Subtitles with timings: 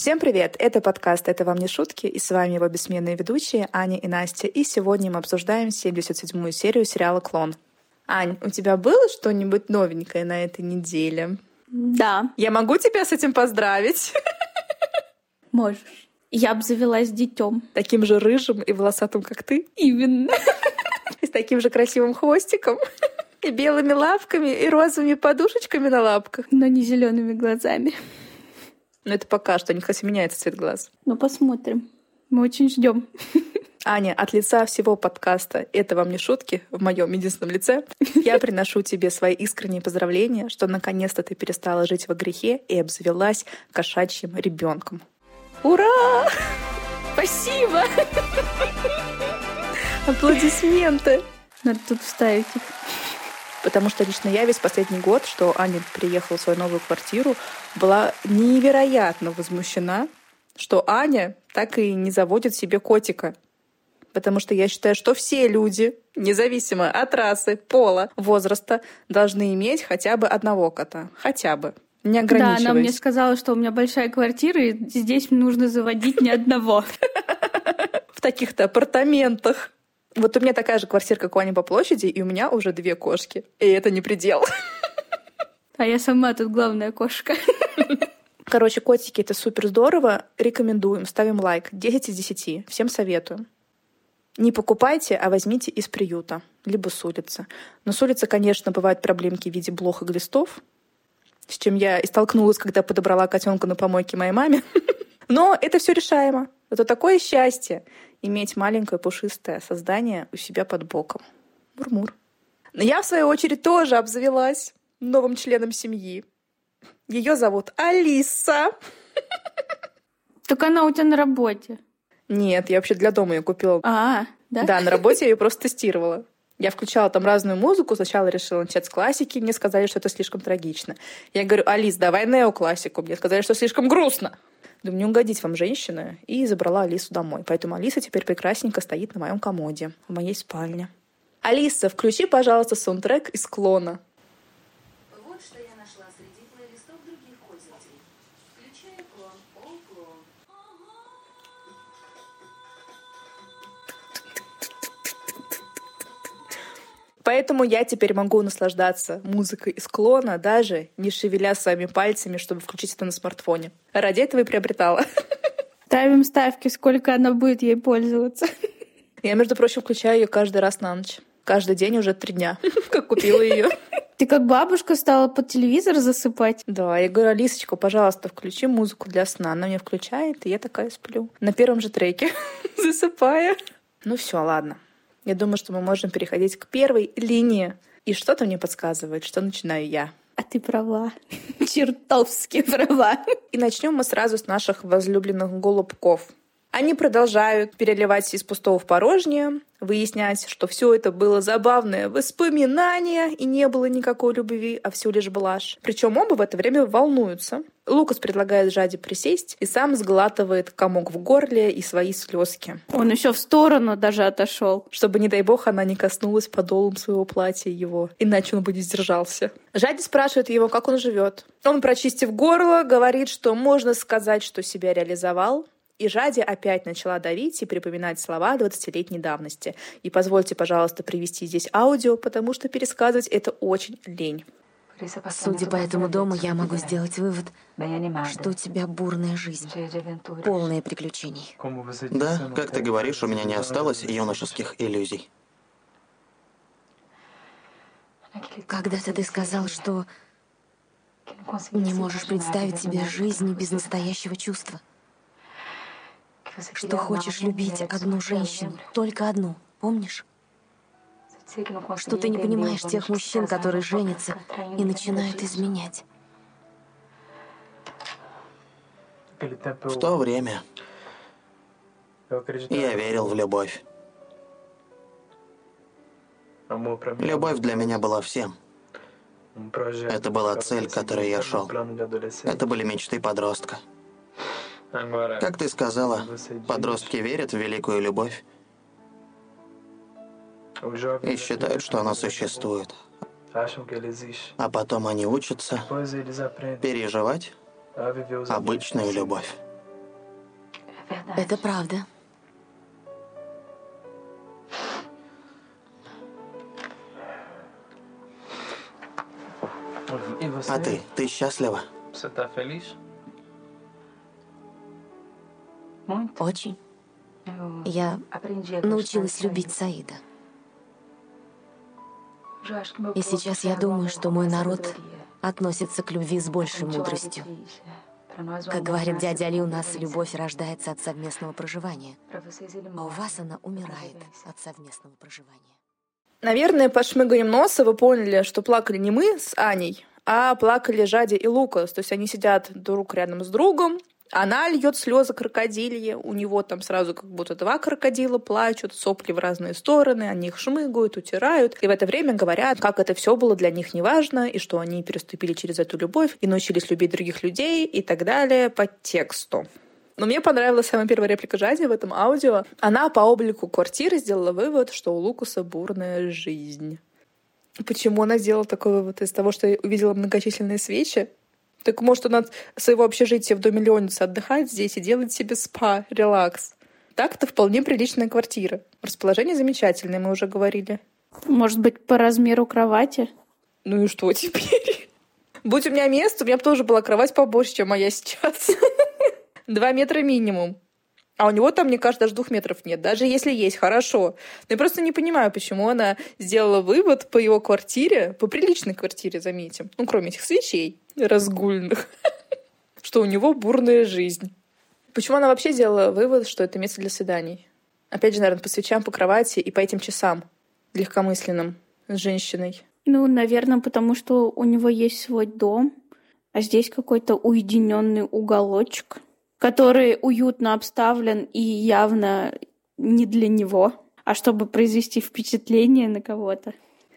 [0.00, 0.56] Всем привет!
[0.58, 4.46] Это подкаст «Это вам не шутки» и с вами его бессменные ведущие Аня и Настя.
[4.46, 7.54] И сегодня мы обсуждаем 77-ю серию сериала «Клон».
[8.08, 11.36] Ань, у тебя было что-нибудь новенькое на этой неделе?
[11.66, 12.32] Да.
[12.38, 14.14] Я могу тебя с этим поздравить?
[15.52, 16.08] Можешь.
[16.30, 17.62] Я обзавелась детем.
[17.74, 19.68] Таким же рыжим и волосатым, как ты?
[19.76, 20.30] Именно.
[21.20, 22.78] И с таким же красивым хвостиком?
[23.42, 26.46] И белыми лапками, и розовыми подушечками на лапках?
[26.50, 27.92] Но не зелеными глазами.
[29.10, 30.92] Но это пока что, не хоть меняется цвет глаз.
[31.04, 31.90] Ну, посмотрим.
[32.30, 33.08] Мы очень ждем.
[33.84, 37.82] Аня, от лица всего подкаста «Это вам не шутки» в моем единственном лице,
[38.14, 43.46] я приношу тебе свои искренние поздравления, что наконец-то ты перестала жить во грехе и обзавелась
[43.72, 45.02] кошачьим ребенком.
[45.64, 46.28] Ура!
[47.14, 47.82] Спасибо!
[50.06, 51.20] Аплодисменты!
[51.64, 52.62] Надо тут вставить их.
[53.62, 57.36] Потому что лично я весь последний год, что Аня приехала в свою новую квартиру,
[57.76, 60.08] была невероятно возмущена,
[60.56, 63.34] что Аня так и не заводит себе котика.
[64.12, 70.16] Потому что я считаю, что все люди, независимо от расы, пола, возраста, должны иметь хотя
[70.16, 71.10] бы одного кота.
[71.14, 71.74] Хотя бы.
[72.02, 76.30] Не Да, она мне сказала, что у меня большая квартира, и здесь нужно заводить ни
[76.30, 76.84] одного.
[78.12, 79.70] В таких-то апартаментах.
[80.16, 82.72] Вот у меня такая же квартира, как у Ани по площади, и у меня уже
[82.72, 83.44] две кошки.
[83.58, 84.44] И это не предел.
[85.76, 87.34] А я сама тут главная кошка.
[88.44, 90.26] Короче, котики— это супер здорово.
[90.36, 91.06] Рекомендуем.
[91.06, 91.68] Ставим лайк.
[91.72, 92.68] 10 из 10.
[92.68, 93.46] Всем советую.
[94.36, 97.46] Не покупайте, а возьмите из приюта, либо с улицы.
[97.84, 100.60] Но с улицы, конечно, бывают проблемки в виде блох и глистов,
[101.46, 104.62] с чем я и столкнулась, когда подобрала котенка на помойке моей маме.
[105.28, 106.48] Но это все решаемо.
[106.70, 107.84] Это такое счастье
[108.22, 111.22] иметь маленькое пушистое создание у себя под боком.
[111.76, 112.14] Мурмур.
[112.72, 116.24] Но я, в свою очередь, тоже обзавелась новым членом семьи.
[117.08, 118.70] Ее зовут Алиса.
[120.46, 121.78] Так она у тебя на работе.
[122.28, 123.80] Нет, я вообще для дома ее купила.
[123.82, 124.64] А, да?
[124.64, 126.24] Да, на работе я ее просто тестировала.
[126.58, 130.40] Я включала там разную музыку, сначала решила начать с классики, мне сказали, что это слишком
[130.40, 130.94] трагично.
[131.32, 133.00] Я говорю, Алис, давай неоклассику.
[133.02, 134.36] Мне сказали, что слишком грустно.
[134.82, 137.42] Думаю, не угодить вам, женщина, и забрала Алису домой.
[137.46, 140.88] Поэтому Алиса теперь прекрасненько стоит на моем комоде в моей спальне.
[141.42, 144.00] Алиса, включи, пожалуйста, саундтрек из «Клона».
[157.30, 162.94] Поэтому я теперь могу наслаждаться музыкой из клона, даже не шевеля своими пальцами, чтобы включить
[162.94, 163.70] это на смартфоне.
[163.92, 165.04] Ради этого и приобретала.
[165.86, 168.46] Ставим ставки, сколько она будет ей пользоваться.
[169.22, 171.20] Я, между прочим, включаю ее каждый раз на ночь.
[171.44, 172.58] Каждый день уже три дня,
[172.90, 173.68] как купила ее.
[174.16, 176.64] Ты как бабушка стала под телевизор засыпать.
[176.66, 179.52] Да, я говорю, Алисочка, пожалуйста, включи музыку для сна.
[179.52, 181.30] Она мне включает, и я такая сплю.
[181.38, 182.32] На первом же треке,
[182.76, 183.54] засыпая.
[184.04, 184.78] Ну все, ладно.
[185.24, 187.74] Я думаю, что мы можем переходить к первой линии.
[188.06, 190.12] И что-то мне подсказывает, что начинаю я.
[190.36, 191.12] А ты права.
[191.68, 193.18] Чертовски права.
[193.52, 196.28] И начнем мы сразу с наших возлюбленных голубков.
[196.70, 203.44] Они продолжают переливать из пустого в порожнее, выяснять, что все это было забавное воспоминание и
[203.44, 205.78] не было никакой любви, а все лишь блажь.
[205.82, 207.62] Причем оба в это время волнуются.
[207.86, 212.78] Лукас предлагает Жаде присесть и сам сглатывает комок в горле и свои слезки.
[212.92, 214.86] Он еще в сторону даже отошел.
[214.90, 218.80] Чтобы, не дай бог, она не коснулась подолом своего платья его, иначе он бы не
[218.80, 219.50] сдержался.
[219.74, 221.46] Жади спрашивает его, как он живет.
[221.64, 225.66] Он, прочистив горло, говорит, что можно сказать, что себя реализовал,
[226.00, 229.74] и Жади опять начала давить и припоминать слова 20-летней давности.
[230.02, 234.46] И позвольте, пожалуйста, привести здесь аудио, потому что пересказывать это очень лень.
[235.30, 237.46] Судя по этому дому, я могу сделать вывод,
[238.30, 239.70] что у тебя бурная жизнь,
[240.42, 241.56] полная приключений.
[242.10, 245.28] Да, как ты говоришь, у меня не осталось юношеских иллюзий.
[248.66, 250.06] Когда-то ты сказал, что
[251.72, 254.80] не можешь представить себе жизнь без настоящего чувства.
[256.72, 260.24] Что хочешь любить одну женщину, только одну, помнишь?
[261.96, 264.38] Что ты не понимаешь тех мужчин, которые женятся
[264.78, 266.04] и начинают изменять.
[269.40, 270.62] В то время
[272.68, 273.82] я верил в любовь.
[276.68, 278.54] Любовь для меня была всем.
[280.08, 281.68] Это была цель, к которой я шел.
[282.44, 283.78] Это были мечты подростка.
[284.92, 286.26] Как ты сказала,
[286.66, 288.44] подростки верят в великую любовь
[291.22, 292.94] и считают, что она существует.
[294.56, 295.80] А потом они учатся
[296.82, 297.52] переживать
[298.48, 299.56] обычную любовь.
[301.36, 302.06] Это правда.
[310.68, 311.00] А ты?
[311.14, 311.80] Ты счастлива?
[316.38, 316.78] Очень.
[317.84, 318.20] Я
[318.82, 320.14] научилась любить Саида.
[323.14, 324.94] И сейчас я думаю, что мой народ
[325.40, 327.44] относится к любви с большей мудростью.
[328.36, 332.16] Как говорит дядя Али, у нас любовь рождается от совместного проживания,
[332.96, 335.58] а у вас она умирает от совместного проживания.
[336.42, 341.34] Наверное, по шмыганием носа вы поняли, что плакали не мы с Аней, а плакали Жади
[341.34, 341.92] и Лукас.
[341.92, 343.98] То есть они сидят друг рядом с другом,
[344.30, 349.38] она льет слезы крокодильи, у него там сразу как будто два крокодила плачут, сопли в
[349.38, 353.56] разные стороны, они их шмыгают, утирают, и в это время говорят, как это все было
[353.56, 357.86] для них неважно, и что они переступили через эту любовь и научились любить других людей
[357.86, 359.66] и так далее по тексту.
[360.16, 362.64] Но мне понравилась самая первая реплика Жади в этом аудио.
[362.78, 366.98] Она по облику квартиры сделала вывод, что у Лукуса бурная жизнь.
[367.86, 369.22] Почему она сделала такой вывод?
[369.22, 371.30] Из того, что увидела многочисленные свечи?
[371.82, 376.04] Так может он от своего общежития в доме Леоница отдыхает здесь и делает себе спа,
[376.10, 376.74] релакс.
[377.14, 378.82] Так-то вполне приличная квартира.
[379.02, 381.00] Расположение замечательное, мы уже говорили.
[381.46, 383.30] Может быть, по размеру кровати?
[383.84, 385.08] Ну и что теперь?
[385.64, 388.70] Будь у меня место, у меня бы тоже была кровать побольше, чем моя сейчас.
[389.66, 390.76] Два метра минимум.
[391.40, 393.00] А у него там, мне кажется, даже двух метров нет.
[393.00, 394.36] Даже если есть, хорошо.
[394.68, 399.40] Но я просто не понимаю, почему она сделала вывод по его квартире, по приличной квартире,
[399.40, 399.90] заметим.
[399.96, 402.08] Ну, кроме этих свечей разгульных,
[403.00, 404.54] что у него бурная жизнь.
[405.14, 407.66] Почему она вообще сделала вывод, что это место для свиданий?
[408.10, 410.44] Опять же, наверное, по свечам, по кровати и по этим часам
[410.92, 411.76] легкомысленным
[412.08, 412.82] с женщиной.
[413.06, 415.94] Ну, наверное, потому что у него есть свой дом,
[416.52, 419.22] а здесь какой-то уединенный уголочек
[419.60, 422.58] который уютно обставлен и явно
[422.96, 423.92] не для него,
[424.24, 426.72] а чтобы произвести впечатление на кого-то.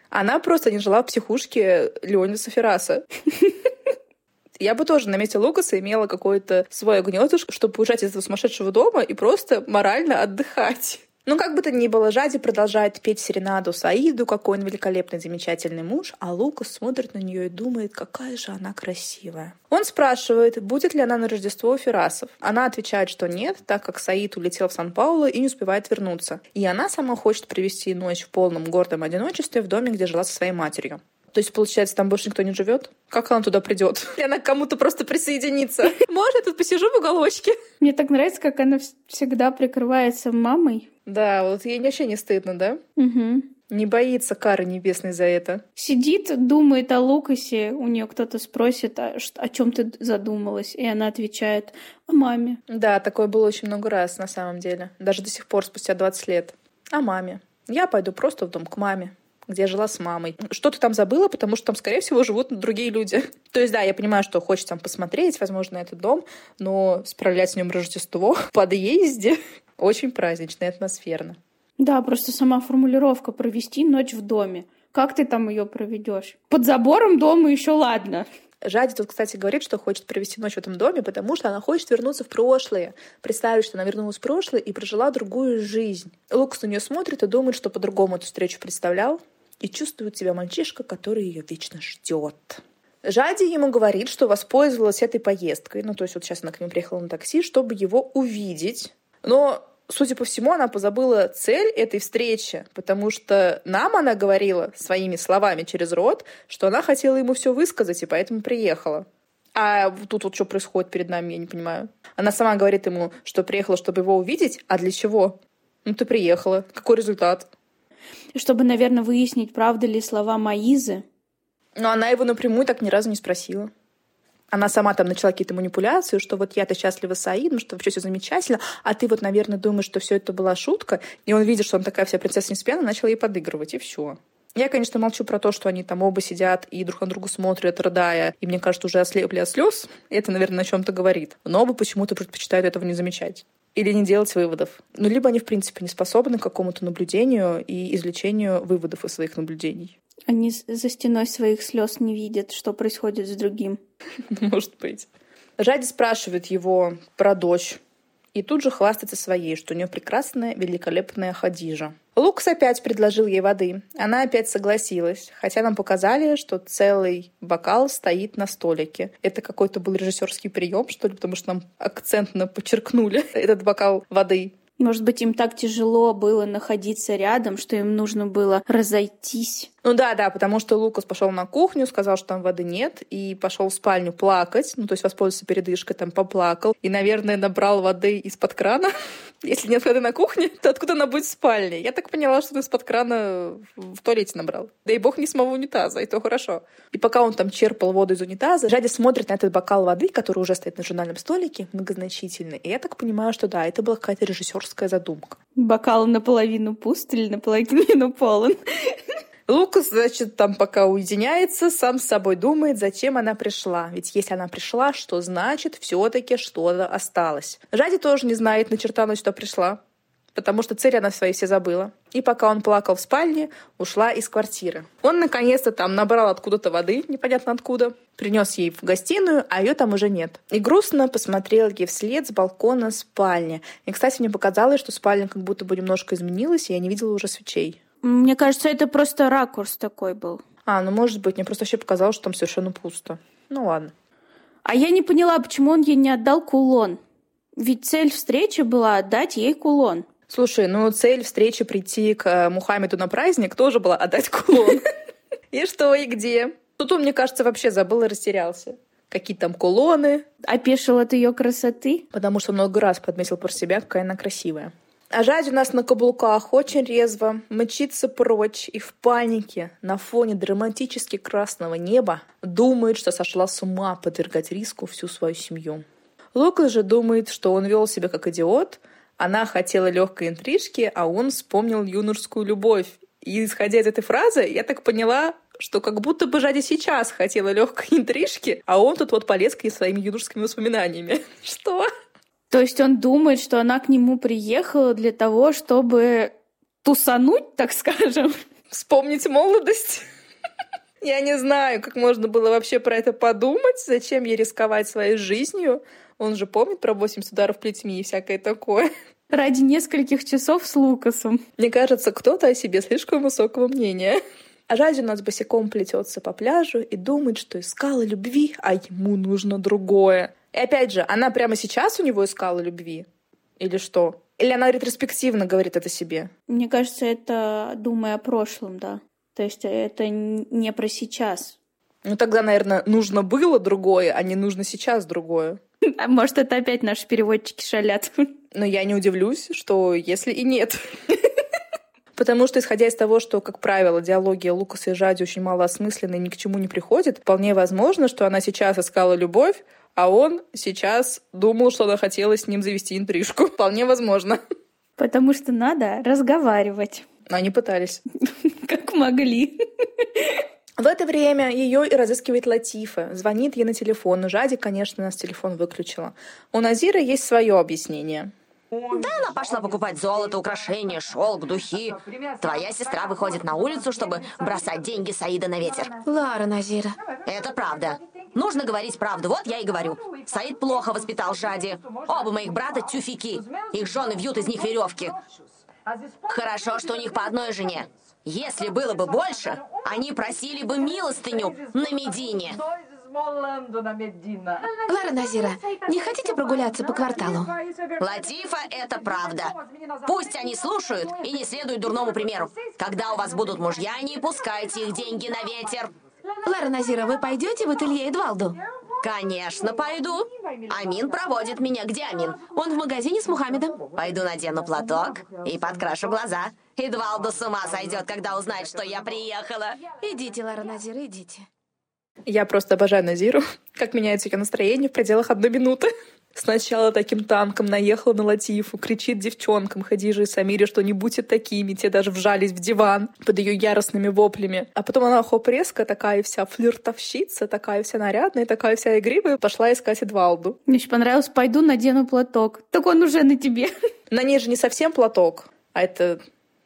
[0.09, 3.05] Она просто не жила в психушке Леонида Ферраса.
[4.59, 8.71] Я бы тоже на месте Лукаса имела какой-то свой гнездышко, чтобы уезжать из этого сумасшедшего
[8.71, 10.99] дома и просто морально отдыхать.
[11.25, 15.83] Ну, как бы то ни было, Жади продолжает петь серенаду Саиду, какой он великолепный, замечательный
[15.83, 19.53] муж, а Лукас смотрит на нее и думает, какая же она красивая.
[19.69, 22.29] Он спрашивает, будет ли она на Рождество у Ферасов.
[22.41, 26.41] Она отвечает, что нет, так как Саид улетел в Сан-Пауло и не успевает вернуться.
[26.53, 30.33] И она сама хочет провести ночь в полном гордом одиночестве в доме, где жила со
[30.33, 30.99] своей матерью.
[31.33, 32.91] То есть, получается, там больше никто не живет?
[33.09, 34.07] Как она туда придет?
[34.17, 35.83] Или она к кому-то просто присоединится?
[36.09, 37.53] Может, я тут посижу в уголочке?
[37.79, 40.91] Мне так нравится, как она всегда прикрывается мамой.
[41.05, 42.77] Да, вот ей вообще не стыдно, да?
[42.95, 43.41] Угу.
[43.71, 45.65] Не боится кары небесной за это.
[45.73, 51.07] Сидит, думает о Лукасе, у нее кто-то спросит, а, о чем ты задумалась, и она
[51.07, 51.73] отвечает
[52.07, 52.59] о маме.
[52.67, 54.91] Да, такое было очень много раз на самом деле.
[54.99, 56.53] Даже до сих пор, спустя 20 лет.
[56.91, 57.41] О маме.
[57.67, 59.15] Я пойду просто в дом к маме
[59.47, 60.35] где я жила с мамой.
[60.51, 63.23] Что ты там забыла, потому что там, скорее всего, живут другие люди.
[63.51, 66.25] То есть, да, я понимаю, что хочется там посмотреть, возможно, этот дом,
[66.59, 69.37] но справлять с ним Рождество в подъезде
[69.77, 71.35] очень празднично и атмосферно.
[71.77, 74.65] Да, просто сама формулировка провести ночь в доме.
[74.91, 76.37] Как ты там ее проведешь?
[76.49, 78.27] Под забором дома еще ладно.
[78.65, 81.89] Жади тут, кстати, говорит, что хочет провести ночь в этом доме, потому что она хочет
[81.89, 82.93] вернуться в прошлое.
[83.21, 86.13] Представить, что она вернулась в прошлое и прожила другую жизнь.
[86.31, 89.19] Лукас на нее смотрит и думает, что по-другому эту встречу представлял,
[89.63, 92.59] и чувствует себя мальчишка, который ее вечно ждет.
[93.01, 96.69] Жади ему говорит, что воспользовалась этой поездкой, ну то есть вот сейчас она к нему
[96.69, 98.93] приехала на такси, чтобы его увидеть.
[99.23, 105.15] Но судя по всему, она позабыла цель этой встречи, потому что нам она говорила своими
[105.15, 109.05] словами через рот, что она хотела ему все высказать, и поэтому приехала.
[109.53, 111.87] А тут вот что происходит перед нами, я не понимаю.
[112.17, 115.39] Она сама говорит ему, что приехала, чтобы его увидеть, а для чего?
[115.85, 116.65] Ну ты приехала.
[116.73, 117.47] Какой результат?
[118.35, 121.03] Чтобы, наверное, выяснить, правда ли слова Маизы.
[121.75, 123.71] Но она его напрямую так ни разу не спросила
[124.53, 128.01] она сама там начала какие-то манипуляции, что вот я-то счастлива с Аидом, что вообще все
[128.01, 131.77] замечательно, а ты вот, наверное, думаешь, что все это была шутка, и он видит, что
[131.77, 134.19] он такая вся принцесса Неспьяна, начал ей подыгрывать, и все.
[134.53, 137.79] Я, конечно, молчу про то, что они там оба сидят и друг на друга смотрят,
[137.79, 139.87] рыдая, и мне кажется, уже ослепли от слез.
[140.11, 141.37] Это, наверное, о чем-то говорит.
[141.43, 144.81] Но оба почему-то предпочитают этого не замечать или не делать выводов.
[144.95, 149.37] Ну, либо они, в принципе, не способны к какому-то наблюдению и извлечению выводов из своих
[149.37, 149.99] наблюдений.
[150.25, 153.79] Они за стеной своих слез не видят, что происходит с другим.
[154.41, 155.07] Может быть.
[155.57, 157.79] Жади спрашивает его про дочь.
[158.33, 161.93] И тут же хвастается своей, что у нее прекрасная, великолепная Хадижа.
[162.15, 163.81] Лукас опять предложил ей воды.
[163.97, 169.11] Она опять согласилась, хотя нам показали, что целый бокал стоит на столике.
[169.23, 174.53] Это какой-то был режиссерский прием, что ли, потому что нам акцентно подчеркнули этот бокал воды.
[174.79, 179.71] Может быть, им так тяжело было находиться рядом, что им нужно было разойтись.
[179.83, 183.35] Ну да, да, потому что Лукас пошел на кухню, сказал, что там воды нет, и
[183.35, 188.17] пошел в спальню плакать, ну то есть воспользоваться передышкой, там поплакал, и, наверное, набрал воды
[188.19, 188.89] из-под крана.
[189.43, 191.81] Если нет воды на кухне, то откуда она будет в спальне?
[191.81, 194.69] Я так поняла, что он из-под крана в туалете набрал.
[194.85, 196.63] Да и бог не самого унитаза, и то хорошо.
[196.91, 200.39] И пока он там черпал воду из унитаза, Жади смотрит на этот бокал воды, который
[200.39, 202.57] уже стоит на журнальном столике, многозначительный.
[202.57, 205.37] И я так понимаю, что да, это была какая-то режиссерская задумка.
[205.55, 208.53] Бокал наполовину пуст или наполовину полон?
[209.47, 213.89] Лукас, значит, там пока уединяется, сам с собой думает, зачем она пришла.
[213.91, 217.59] Ведь если она пришла, что значит, все-таки что-то осталось.
[217.71, 219.81] Жади тоже не знает на чертану, что пришла,
[220.33, 221.91] потому что цель она свои все забыла.
[222.11, 224.85] И пока он плакал в спальне, ушла из квартиры.
[225.01, 229.93] Он наконец-то там набрал откуда-то воды, непонятно откуда, принес ей в гостиную, а ее там
[229.93, 230.39] уже нет.
[230.51, 233.61] И грустно посмотрел ей вслед с балкона спальни.
[233.85, 237.13] И, кстати, мне показалось, что спальня как будто бы немножко изменилась, и я не видела
[237.13, 237.82] уже свечей.
[238.03, 240.41] Мне кажется, это просто ракурс такой был.
[240.65, 243.17] А, ну может быть, мне просто вообще показалось, что там совершенно пусто.
[243.49, 243.91] Ну ладно.
[244.63, 246.99] А я не поняла, почему он ей не отдал кулон.
[247.55, 250.05] Ведь цель встречи была отдать ей кулон.
[250.27, 254.81] Слушай, ну цель встречи прийти к э, Мухаммеду на праздник тоже была отдать кулон.
[255.51, 256.53] И что, и где?
[256.77, 258.75] Тут он, мне кажется, вообще забыл и растерялся.
[259.09, 260.25] Какие там кулоны.
[260.47, 262.07] Опешил от ее красоты.
[262.11, 264.73] Потому что много раз подметил про себя, какая она красивая.
[265.15, 270.33] А Жадь у нас на каблуках очень резво, мчится прочь и в панике на фоне
[270.33, 275.83] драматически красного неба думает, что сошла с ума подвергать риску всю свою семью.
[276.33, 278.79] Лукас же думает, что он вел себя как идиот,
[279.17, 282.87] она хотела легкой интрижки, а он вспомнил юношескую любовь.
[283.21, 287.49] И исходя из этой фразы, я так поняла, что как будто бы Жади сейчас хотела
[287.49, 291.21] легкой интрижки, а он тут вот полез к ней своими юношескими воспоминаниями.
[291.43, 291.85] Что?
[292.53, 296.33] То есть он думает, что она к нему приехала для того, чтобы
[296.83, 298.31] тусануть, так скажем.
[298.69, 300.01] Вспомнить молодость.
[301.01, 303.83] Я не знаю, как можно было вообще про это подумать.
[303.83, 305.81] Зачем ей рисковать своей жизнью?
[306.19, 308.91] Он же помнит про 80 ударов плетьми и всякое такое.
[309.31, 311.43] Ради нескольких часов с Лукасом.
[311.57, 314.21] Мне кажется, кто-то о себе слишком высокого мнения.
[314.67, 319.15] А Ради у нас босиком плетется по пляжу и думает, что искала любви, а ему
[319.15, 320.35] нужно другое.
[320.53, 323.05] И опять же, она прямо сейчас у него искала любви?
[323.59, 324.23] Или что?
[324.37, 326.29] Или она ретроспективно говорит это себе?
[326.47, 329.01] Мне кажется, это думая о прошлом, да.
[329.35, 331.59] То есть это не про сейчас.
[332.03, 335.59] Ну тогда, наверное, нужно было другое, а не нужно сейчас другое.
[335.97, 338.11] А может, это опять наши переводчики шалят.
[338.53, 340.77] Но я не удивлюсь, что если и нет.
[342.15, 346.19] Потому что, исходя из того, что, как правило, диалогия Лукаса и Жади очень малоосмысленна и
[346.19, 349.63] ни к чему не приходит, вполне возможно, что она сейчас искала любовь,
[349.95, 353.45] а он сейчас думал, что она хотела с ним завести интрижку.
[353.47, 354.39] Вполне возможно.
[354.95, 357.05] Потому что надо разговаривать.
[357.29, 358.01] Они пытались.
[358.67, 359.59] Как могли.
[360.77, 363.09] В это время ее и разыскивает Латифа.
[363.13, 364.21] Звонит ей на телефон.
[364.21, 366.15] Но Жади, конечно, нас телефон выключила.
[366.51, 368.31] У Назира есть свое объяснение.
[369.01, 371.95] Да, она пошла покупать золото, украшения, шелк, духи.
[372.41, 375.91] Твоя сестра выходит на улицу, чтобы бросать деньги Саида на ветер.
[376.05, 376.93] Лара Назира.
[377.25, 377.99] Это правда.
[378.33, 379.97] Нужно говорить правду, вот я и говорю.
[380.25, 381.79] Саид плохо воспитал Жади.
[382.07, 383.41] Оба моих брата тюфики.
[383.73, 385.11] Их жены вьют из них веревки.
[386.23, 387.87] Хорошо, что у них по одной жене.
[388.25, 392.55] Если было бы больше, они просили бы милостыню на Медине.
[393.13, 395.51] Лара Назира,
[395.87, 397.45] не хотите прогуляться по кварталу?
[397.99, 399.43] Латифа, это правда.
[400.07, 402.49] Пусть они слушают и не следуют дурному примеру.
[402.77, 405.91] Когда у вас будут мужья, не пускайте их деньги на ветер.
[406.45, 408.55] Лара Назира, вы пойдете в ателье Эдвалду?
[409.03, 410.25] Конечно, пойду.
[410.81, 411.83] Амин проводит меня.
[411.83, 412.35] Где Амин?
[412.55, 413.89] Он в магазине с Мухаммедом.
[413.89, 416.51] Пойду надену платок и подкрашу глаза.
[416.77, 419.75] Эдвалду с ума сойдет, когда узнает, что я приехала.
[420.01, 421.41] Идите, Лара Назира, идите.
[422.25, 423.41] Я просто обожаю Назиру.
[423.73, 425.89] Как меняется ее настроение в пределах одной минуты.
[426.35, 431.73] Сначала таким танком наехала на Латифу, кричит девчонкам Хадиже и Самире, что не будьте такими,
[431.73, 434.67] те даже вжались в диван под ее яростными воплями.
[434.73, 439.71] А потом она хоп резко, такая вся флиртовщица, такая вся нарядная, такая вся игривая, пошла
[439.71, 440.59] искать Эдвалду.
[440.65, 442.61] Мне очень понравилось, пойду надену платок.
[442.71, 443.69] Так он уже на тебе.
[444.09, 446.19] На ней же не совсем платок, а это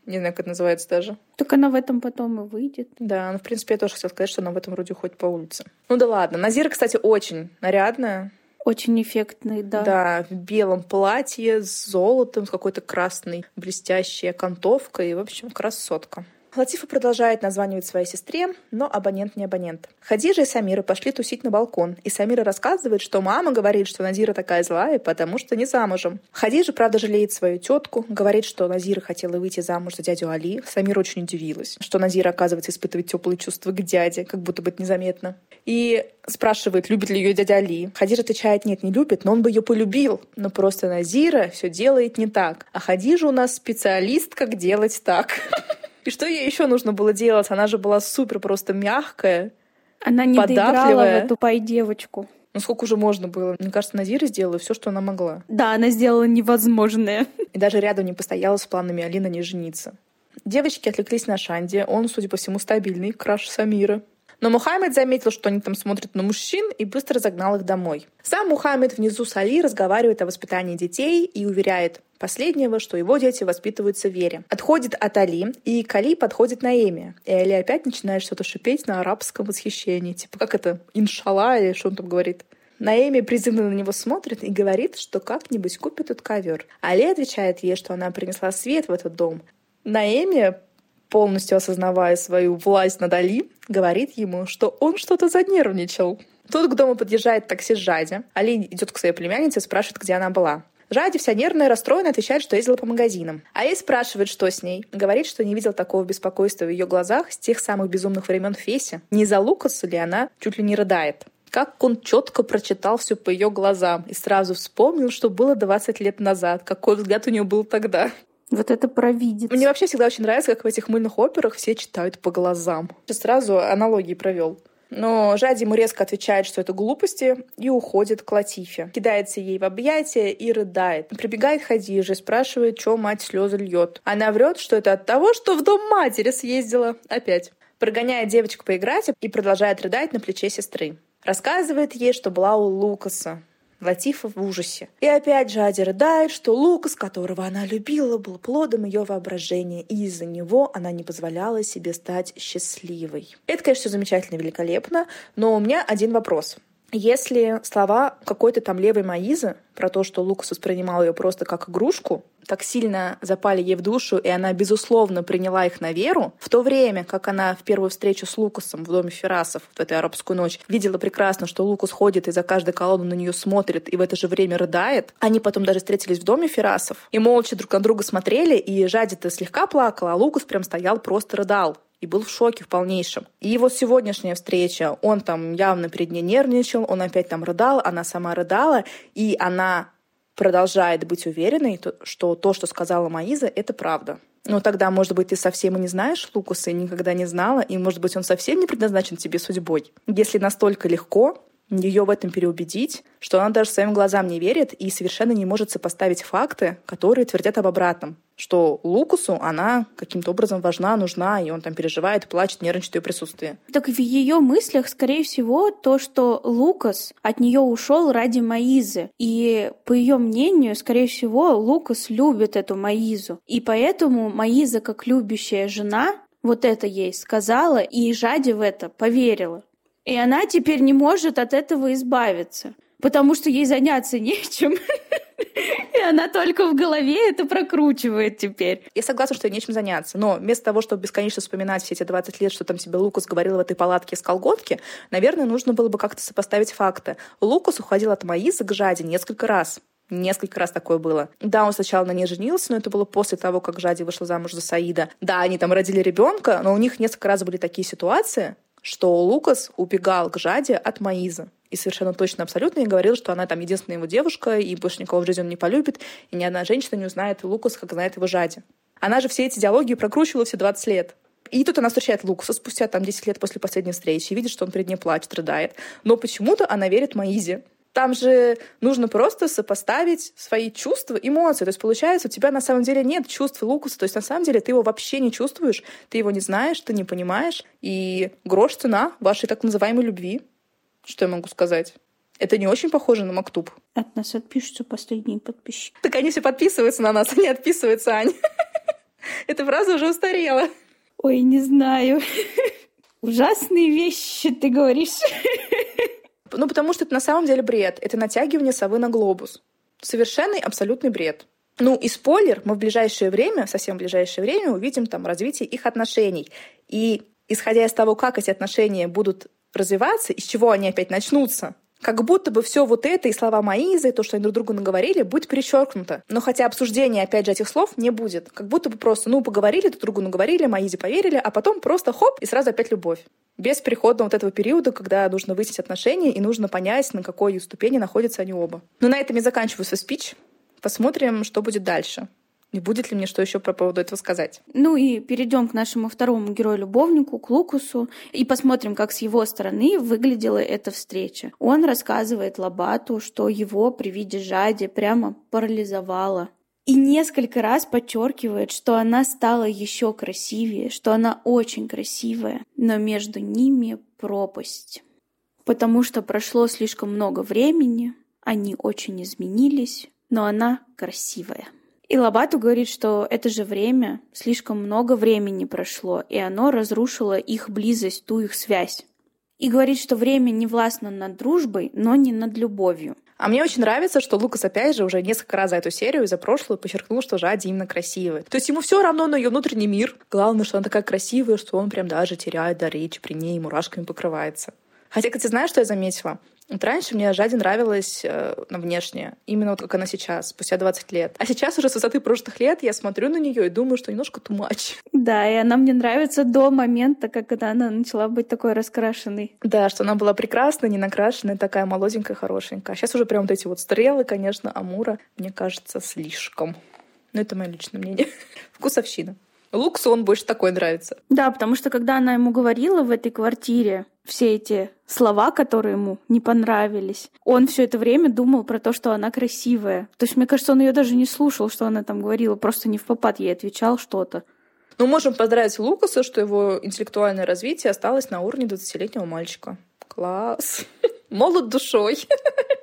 [0.08, 1.18] не знаю, как это называется даже.
[1.36, 2.90] Так она в этом потом и выйдет.
[2.98, 5.26] Да, ну, в принципе, я тоже хотела сказать, что она в этом вроде ходит по
[5.26, 5.66] улице.
[5.90, 6.38] Ну да ладно.
[6.38, 8.32] Назира, кстати, очень нарядная.
[8.66, 9.82] Очень эффектный, да.
[9.84, 15.12] Да, в белом платье с золотом, с какой-то красной блестящей окантовкой.
[15.12, 16.26] И, в общем, красотка.
[16.58, 19.90] Латифа продолжает названивать своей сестре, но абонент не абонент.
[20.00, 24.34] Хадижа и Самира пошли тусить на балкон, и Самира рассказывает, что мама говорит, что Назира
[24.34, 26.20] такая злая, потому что не замужем.
[26.32, 30.62] Хадижа, правда, жалеет свою тетку, говорит, что Назира хотела выйти замуж за дядю Али.
[30.66, 34.82] Самира очень удивилась, что Назира, оказывается, испытывает теплые чувства к дяде, как будто бы это
[34.82, 35.38] незаметно.
[35.66, 37.92] И спрашивает, любит ли ее дядя Али.
[37.94, 40.22] Хадижа отвечает, нет, не любит, но он бы ее полюбил.
[40.36, 42.66] Но просто Назира все делает не так.
[42.74, 45.40] А Хадижа у нас специалист, как делать так.
[46.08, 47.48] И что ей еще нужно было делать?
[47.50, 49.52] Она же была супер просто мягкая,
[50.00, 52.30] Она не доиграла в эту пай-девочку.
[52.54, 53.58] Ну сколько уже можно было?
[53.60, 55.44] Мне кажется, Назира сделала все, что она могла.
[55.50, 57.26] Да, она сделала невозможное.
[57.52, 59.96] И даже рядом не постояла с планами Алина не жениться.
[60.46, 61.84] Девочки отвлеклись на Шанди.
[61.86, 64.02] Он, судя по всему, стабильный, краш Самира.
[64.40, 68.08] Но Мухаммед заметил, что они там смотрят на мужчин и быстро загнал их домой.
[68.22, 73.44] Сам Мухаммед внизу с Али разговаривает о воспитании детей и уверяет последнего, что его дети
[73.44, 74.44] воспитываются в вере.
[74.50, 77.16] Отходит от Али, и к Али подходит Наэми.
[77.26, 80.14] И Али опять начинает что-то шипеть на арабском восхищении.
[80.14, 82.46] Типа, как это, иншалла или что он там говорит.
[82.80, 86.66] Наэми призывно на него смотрит и говорит, что как-нибудь купит тут ковер.
[86.82, 89.42] Али отвечает ей, что она принесла свет в этот дом.
[89.84, 90.56] Наэми
[91.10, 96.20] полностью осознавая свою власть над Али, говорит ему, что он что-то занервничал.
[96.52, 98.22] Тут к дому подъезжает такси Жади.
[98.34, 100.64] Али идет к своей племяннице и спрашивает, где она была.
[100.90, 103.42] Жади вся нервная, расстроена, отвечает, что ездила по магазинам.
[103.54, 104.86] А ей спрашивает, что с ней.
[104.94, 109.02] Говорит, что не видел такого беспокойства в ее глазах с тех самых безумных времен Феси.
[109.12, 111.26] Не за Лукаса ли она чуть ли не рыдает.
[111.50, 116.20] Как он четко прочитал все по ее глазам и сразу вспомнил, что было 20 лет
[116.20, 118.12] назад, какой взгляд у нее был тогда.
[118.50, 119.52] Вот это провидец.
[119.52, 122.90] Мне вообще всегда очень нравится, как в этих мыльных операх все читают по глазам.
[123.08, 124.60] Сразу аналогии провел.
[124.90, 128.90] Но Жади ему резко отвечает, что это глупости, и уходит к Латифе.
[128.94, 131.10] Кидается ей в объятия и рыдает.
[131.10, 134.02] Прибегает Хадижа спрашивает, что мать слезы льет.
[134.06, 136.96] Она врет, что это от того, что в дом матери съездила.
[137.10, 137.52] Опять.
[137.80, 140.98] Прогоняет девочку поиграть и продолжает рыдать на плече сестры.
[141.24, 143.44] Рассказывает ей, что была у Лукаса.
[143.82, 144.90] Латифа в ужасе.
[145.02, 150.06] И опять же Ади рыдает, что Лукас, которого она любила, был плодом ее воображения, и
[150.06, 153.36] из-за него она не позволяла себе стать счастливой.
[153.46, 156.58] Это, конечно, все замечательно и великолепно, но у меня один вопрос.
[156.94, 162.24] Если слова какой-то там левой Маизы про то, что Лукас воспринимал ее просто как игрушку,
[162.48, 166.62] так сильно запали ей в душу, и она, безусловно, приняла их на веру, в то
[166.62, 170.60] время, как она в первую встречу с Лукасом в доме Ферасов в эту арабскую ночь
[170.70, 174.16] видела прекрасно, что Лукас ходит и за каждой колонну на нее смотрит, и в это
[174.16, 178.04] же время рыдает, они потом даже встретились в доме Ферасов, и молча друг на друга
[178.04, 182.64] смотрели, и Жади-то слегка плакала, а Лукас прям стоял, просто рыдал и был в шоке
[182.64, 183.28] в полнейшем.
[183.40, 188.04] И вот сегодняшняя встреча, он там явно перед ней нервничал, он опять там рыдал, она
[188.04, 188.84] сама рыдала,
[189.16, 189.90] и она
[190.36, 194.20] продолжает быть уверенной, что то, что сказала Маиза, это правда.
[194.46, 197.78] Но тогда, может быть, ты совсем и не знаешь Лукаса и никогда не знала, и,
[197.78, 199.92] может быть, он совсем не предназначен тебе судьбой.
[200.06, 204.90] Если настолько легко, ее в этом переубедить, что она даже своим глазам не верит и
[204.90, 208.18] совершенно не может сопоставить факты, которые твердят об обратном.
[208.36, 213.58] Что Лукусу она каким-то образом важна, нужна, и он там переживает, плачет, нервничает ее присутствие.
[213.74, 219.10] Так в ее мыслях, скорее всего, то, что Лукас от нее ушел ради Маизы.
[219.18, 223.40] И по ее мнению, скорее всего, Лукас любит эту Маизу.
[223.48, 229.64] И поэтому Маиза, как любящая жена, вот это ей сказала, и Жади в это поверила.
[230.08, 234.76] И она теперь не может от этого избавиться, потому что ей заняться нечем.
[235.94, 238.88] И она только в голове это прокручивает теперь.
[238.96, 240.18] Я согласна, что ей нечем заняться.
[240.18, 243.58] Но вместо того, чтобы бесконечно вспоминать все эти 20 лет, что там тебе Лукас говорил
[243.58, 244.80] в этой палатке с колготки,
[245.12, 247.18] наверное, нужно было бы как-то сопоставить факты.
[247.42, 249.82] Лукас уходил от Маизы к Жаде несколько раз.
[250.10, 251.28] Несколько раз такое было.
[251.42, 254.54] Да, он сначала на ней женился, но это было после того, как Жади вышла замуж
[254.54, 255.10] за Саида.
[255.20, 258.56] Да, они там родили ребенка, но у них несколько раз были такие ситуации,
[258.88, 261.50] что Лукас убегал к Жаде от Маизы.
[261.70, 265.22] И совершенно точно, абсолютно, и говорил, что она там единственная его девушка, и больше никого
[265.22, 266.00] в жизни он не полюбит,
[266.32, 268.64] и ни одна женщина не узнает Лукас, как знает его Жаде.
[269.02, 271.16] Она же все эти диалоги прокручивала все 20 лет.
[271.52, 274.64] И тут она встречает Лукаса спустя там 10 лет после последней встречи и видит, что
[274.64, 275.76] он перед ней плачет, рыдает.
[276.06, 277.66] Но почему-то она верит Маизе.
[277.98, 281.66] Там же нужно просто сопоставить свои чувства, эмоции.
[281.66, 283.98] То есть получается, у тебя на самом деле нет чувств Лукаса.
[283.98, 286.94] То есть на самом деле ты его вообще не чувствуешь, ты его не знаешь, ты
[286.94, 287.64] не понимаешь.
[287.82, 290.42] И грош цена вашей так называемой любви.
[291.04, 291.96] Что я могу сказать?
[292.38, 293.72] Это не очень похоже на Мактуб.
[293.96, 295.98] От нас отпишутся последние подписчики.
[296.04, 298.32] Так они все подписываются на нас, они отписываются, Ань.
[299.48, 300.70] Эта фраза уже устарела.
[301.18, 302.22] Ой, не знаю.
[303.22, 305.18] Ужасные вещи ты говоришь.
[306.52, 308.00] Ну, потому что это на самом деле бред.
[308.02, 309.64] Это натягивание совы на глобус.
[310.02, 311.48] Совершенный абсолютный бред.
[311.80, 315.86] Ну и спойлер, мы в ближайшее время, совсем в ближайшее время увидим там развитие их
[315.86, 316.50] отношений.
[316.88, 322.24] И исходя из того, как эти отношения будут развиваться, из чего они опять начнутся, как
[322.24, 325.24] будто бы все вот это и слова Маизы, и то, что они друг другу наговорили,
[325.24, 326.24] будет перечеркнуто.
[326.30, 328.50] Но хотя обсуждения, опять же, этих слов не будет.
[328.50, 332.40] Как будто бы просто, ну, поговорили, друг другу наговорили, Маизе поверили, а потом просто хоп,
[332.40, 333.20] и сразу опять любовь.
[333.58, 337.98] Без перехода вот этого периода, когда нужно выяснить отношения и нужно понять, на какой ступени
[337.98, 338.82] находятся они оба.
[339.00, 340.36] Но на этом я заканчиваю свой спич.
[340.82, 342.28] Посмотрим, что будет дальше.
[342.72, 344.62] И будет ли мне что еще по поводу этого сказать?
[344.74, 349.98] Ну и перейдем к нашему второму герою-любовнику, к Лукусу, и посмотрим, как с его стороны
[350.00, 351.54] выглядела эта встреча.
[351.60, 356.50] Он рассказывает Лабату, что его при виде Жади прямо парализовало.
[356.86, 363.40] И несколько раз подчеркивает, что она стала еще красивее, что она очень красивая, но между
[363.40, 365.04] ними пропасть.
[365.66, 371.68] Потому что прошло слишком много времени, они очень изменились, но она красивая.
[372.08, 377.70] И Лабату говорит, что это же время, слишком много времени прошло, и оно разрушило их
[377.70, 379.06] близость, ту их связь.
[379.58, 383.18] И говорит, что время не властно над дружбой, но не над любовью.
[383.38, 386.28] А мне очень нравится, что Лукас опять же уже несколько раз за эту серию и
[386.28, 388.44] за прошлую подчеркнул, что Жади именно красивая.
[388.44, 390.16] То есть ему все равно на ее внутренний мир.
[390.32, 394.06] Главное, что она такая красивая, что он прям даже теряет до речи при ней мурашками
[394.06, 394.74] покрывается.
[395.10, 396.40] Хотя, кстати, знаешь, что я заметила?
[396.70, 401.36] Вот раньше мне Жади нравилась э, внешне, именно вот как она сейчас, спустя 20 лет.
[401.40, 404.42] А сейчас уже с высоты прошлых лет я смотрю на нее и думаю, что немножко
[404.42, 404.98] тумач.
[405.14, 409.56] Да, и она мне нравится до момента, когда она начала быть такой раскрашенной.
[409.62, 412.96] Да, что она была прекрасная, не накрашенная, такая молоденькая, хорошенькая.
[412.96, 416.76] А сейчас уже прям вот эти вот стрелы, конечно, Амура, мне кажется, слишком.
[417.32, 418.28] Но это мое личное мнение.
[418.74, 419.36] Вкусовщина.
[419.72, 421.18] Луксу он больше такой нравится.
[421.30, 426.18] Да, потому что когда она ему говорила в этой квартире все эти слова, которые ему
[426.30, 430.10] не понравились, он все это время думал про то, что она красивая.
[430.18, 432.98] То есть, мне кажется, он ее даже не слушал, что она там говорила, просто не
[432.98, 434.44] в попад ей отвечал что-то.
[434.98, 439.78] Ну, можем поздравить Лукаса, что его интеллектуальное развитие осталось на уровне 20-летнего мальчика.
[440.08, 440.86] Класс.
[441.30, 442.18] Молод душой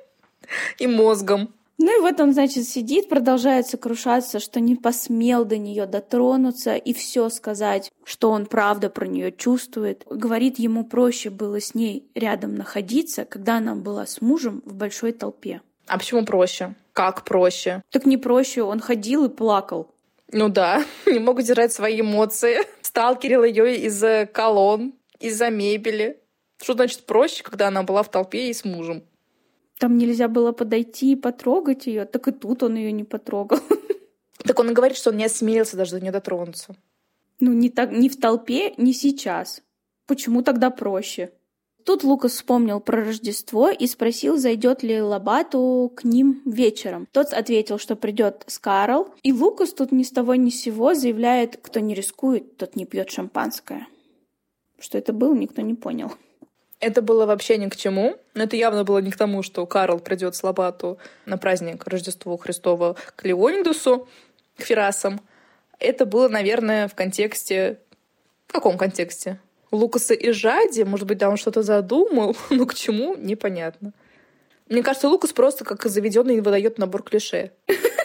[0.79, 1.53] и мозгом.
[1.77, 6.93] Ну и вот он, значит, сидит, продолжает сокрушаться, что не посмел до нее дотронуться и
[6.93, 10.03] все сказать, что он правда про нее чувствует.
[10.09, 15.11] Говорит, ему проще было с ней рядом находиться, когда она была с мужем в большой
[15.11, 15.61] толпе.
[15.87, 16.75] А почему проще?
[16.93, 17.83] Как проще?
[17.91, 19.91] Так не проще, он ходил и плакал.
[20.31, 22.59] Ну да, не мог держать свои эмоции.
[22.81, 26.21] Сталкерил ее из колонн, из-за мебели.
[26.61, 29.03] Что значит проще, когда она была в толпе и с мужем?
[29.79, 33.59] Там нельзя было подойти и потрогать ее, так и тут он ее не потрогал.
[34.45, 36.75] Так он и говорит, что он не осмелился даже до нее дотронуться.
[37.39, 39.63] Ну, не, так, не в толпе, не сейчас.
[40.05, 41.31] Почему тогда проще?
[41.85, 47.07] Тут Лукас вспомнил про Рождество и спросил, зайдет ли Лабату к ним вечером.
[47.11, 49.13] Тот ответил, что придет с Карл.
[49.21, 52.85] И Лукас тут ни с того ни с сего заявляет, кто не рискует, тот не
[52.85, 53.87] пьет шампанское.
[54.79, 56.11] Что это было, никто не понял.
[56.85, 58.15] Это было вообще ни к чему.
[58.35, 62.37] Но это явно было не к тому, что Карл придет с Лобату на праздник Рождества
[62.37, 64.07] Христова к Леониндусу,
[64.55, 65.19] к Ферасам.
[65.79, 67.79] Это было, наверное, в контексте...
[68.45, 69.39] В каком контексте?
[69.71, 73.91] Лукаса и Жади, может быть, да, он что-то задумал, но к чему, непонятно.
[74.69, 77.51] Мне кажется, Лукас просто как заведенный выдает набор клише.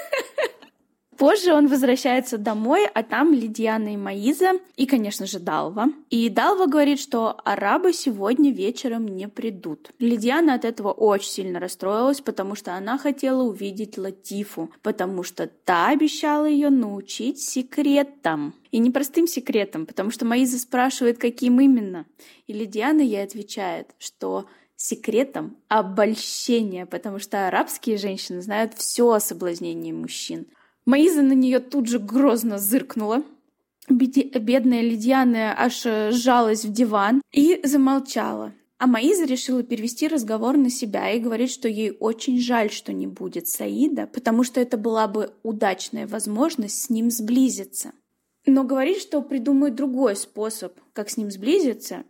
[1.21, 5.89] Позже он возвращается домой, а там Лидиана и Маиза, и, конечно же, Далва.
[6.09, 9.91] И Далва говорит, что арабы сегодня вечером не придут.
[9.99, 15.89] Лидиана от этого очень сильно расстроилась, потому что она хотела увидеть Латифу, потому что та
[15.89, 18.55] обещала ее научить секретам.
[18.71, 22.07] И не простым секретам, потому что Маиза спрашивает, каким именно.
[22.47, 29.93] И Лидиана ей отвечает, что секретом обольщения, потому что арабские женщины знают все о соблазнении
[29.93, 30.47] мужчин.
[30.91, 33.23] Маиза на нее тут же грозно зыркнула.
[33.89, 38.53] Бедная Лидиана аж э, сжалась в диван и замолчала.
[38.79, 43.07] А Маиза решила перевести разговор на себя и говорит, что ей очень жаль, что не
[43.07, 47.93] будет Саида, потому что это была бы удачная возможность с ним сблизиться.
[48.45, 52.03] Но говорит, что придумает другой способ, как с ним сблизиться,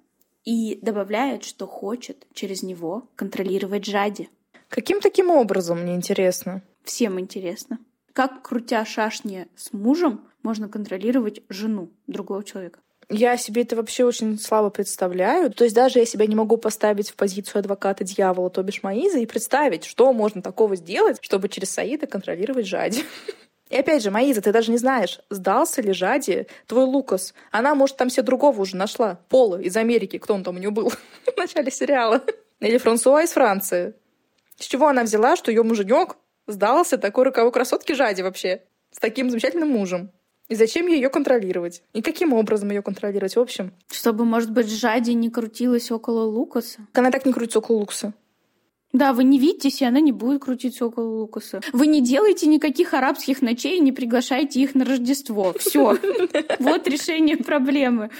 [0.46, 4.30] и добавляет, что хочет через него контролировать Жади.
[4.70, 6.62] Каким таким образом, мне интересно?
[6.82, 7.78] Всем интересно.
[8.12, 12.80] Как, крутя шашни с мужем, можно контролировать жену другого человека?
[13.08, 15.50] Я себе это вообще очень слабо представляю.
[15.50, 19.18] То есть даже я себя не могу поставить в позицию адвоката дьявола, то бишь Маиза,
[19.18, 23.04] и представить, что можно такого сделать, чтобы через Саида контролировать Жади.
[23.68, 27.34] И опять же, Маиза, ты даже не знаешь, сдался ли Жади твой Лукас.
[27.52, 29.20] Она, может, там себе другого уже нашла.
[29.28, 30.90] Пола из Америки, кто он там у нее был
[31.24, 32.22] в начале сериала.
[32.60, 33.94] Или Франсуа из Франции.
[34.56, 36.16] С чего она взяла, что ее муженек
[36.50, 38.62] сдался такой роковой красотке Жаде вообще?
[38.90, 40.10] С таким замечательным мужем.
[40.48, 41.82] И зачем ее контролировать?
[41.92, 43.72] И каким образом ее контролировать, в общем?
[43.88, 46.80] Чтобы, может быть, Жади не крутилась около Лукаса.
[46.92, 48.14] Она так не крутится около Лукаса.
[48.92, 51.60] Да, вы не видитесь, и она не будет крутиться около Лукаса.
[51.72, 55.54] Вы не делаете никаких арабских ночей и не приглашаете их на Рождество.
[55.58, 55.96] Все.
[56.58, 58.10] Вот решение проблемы.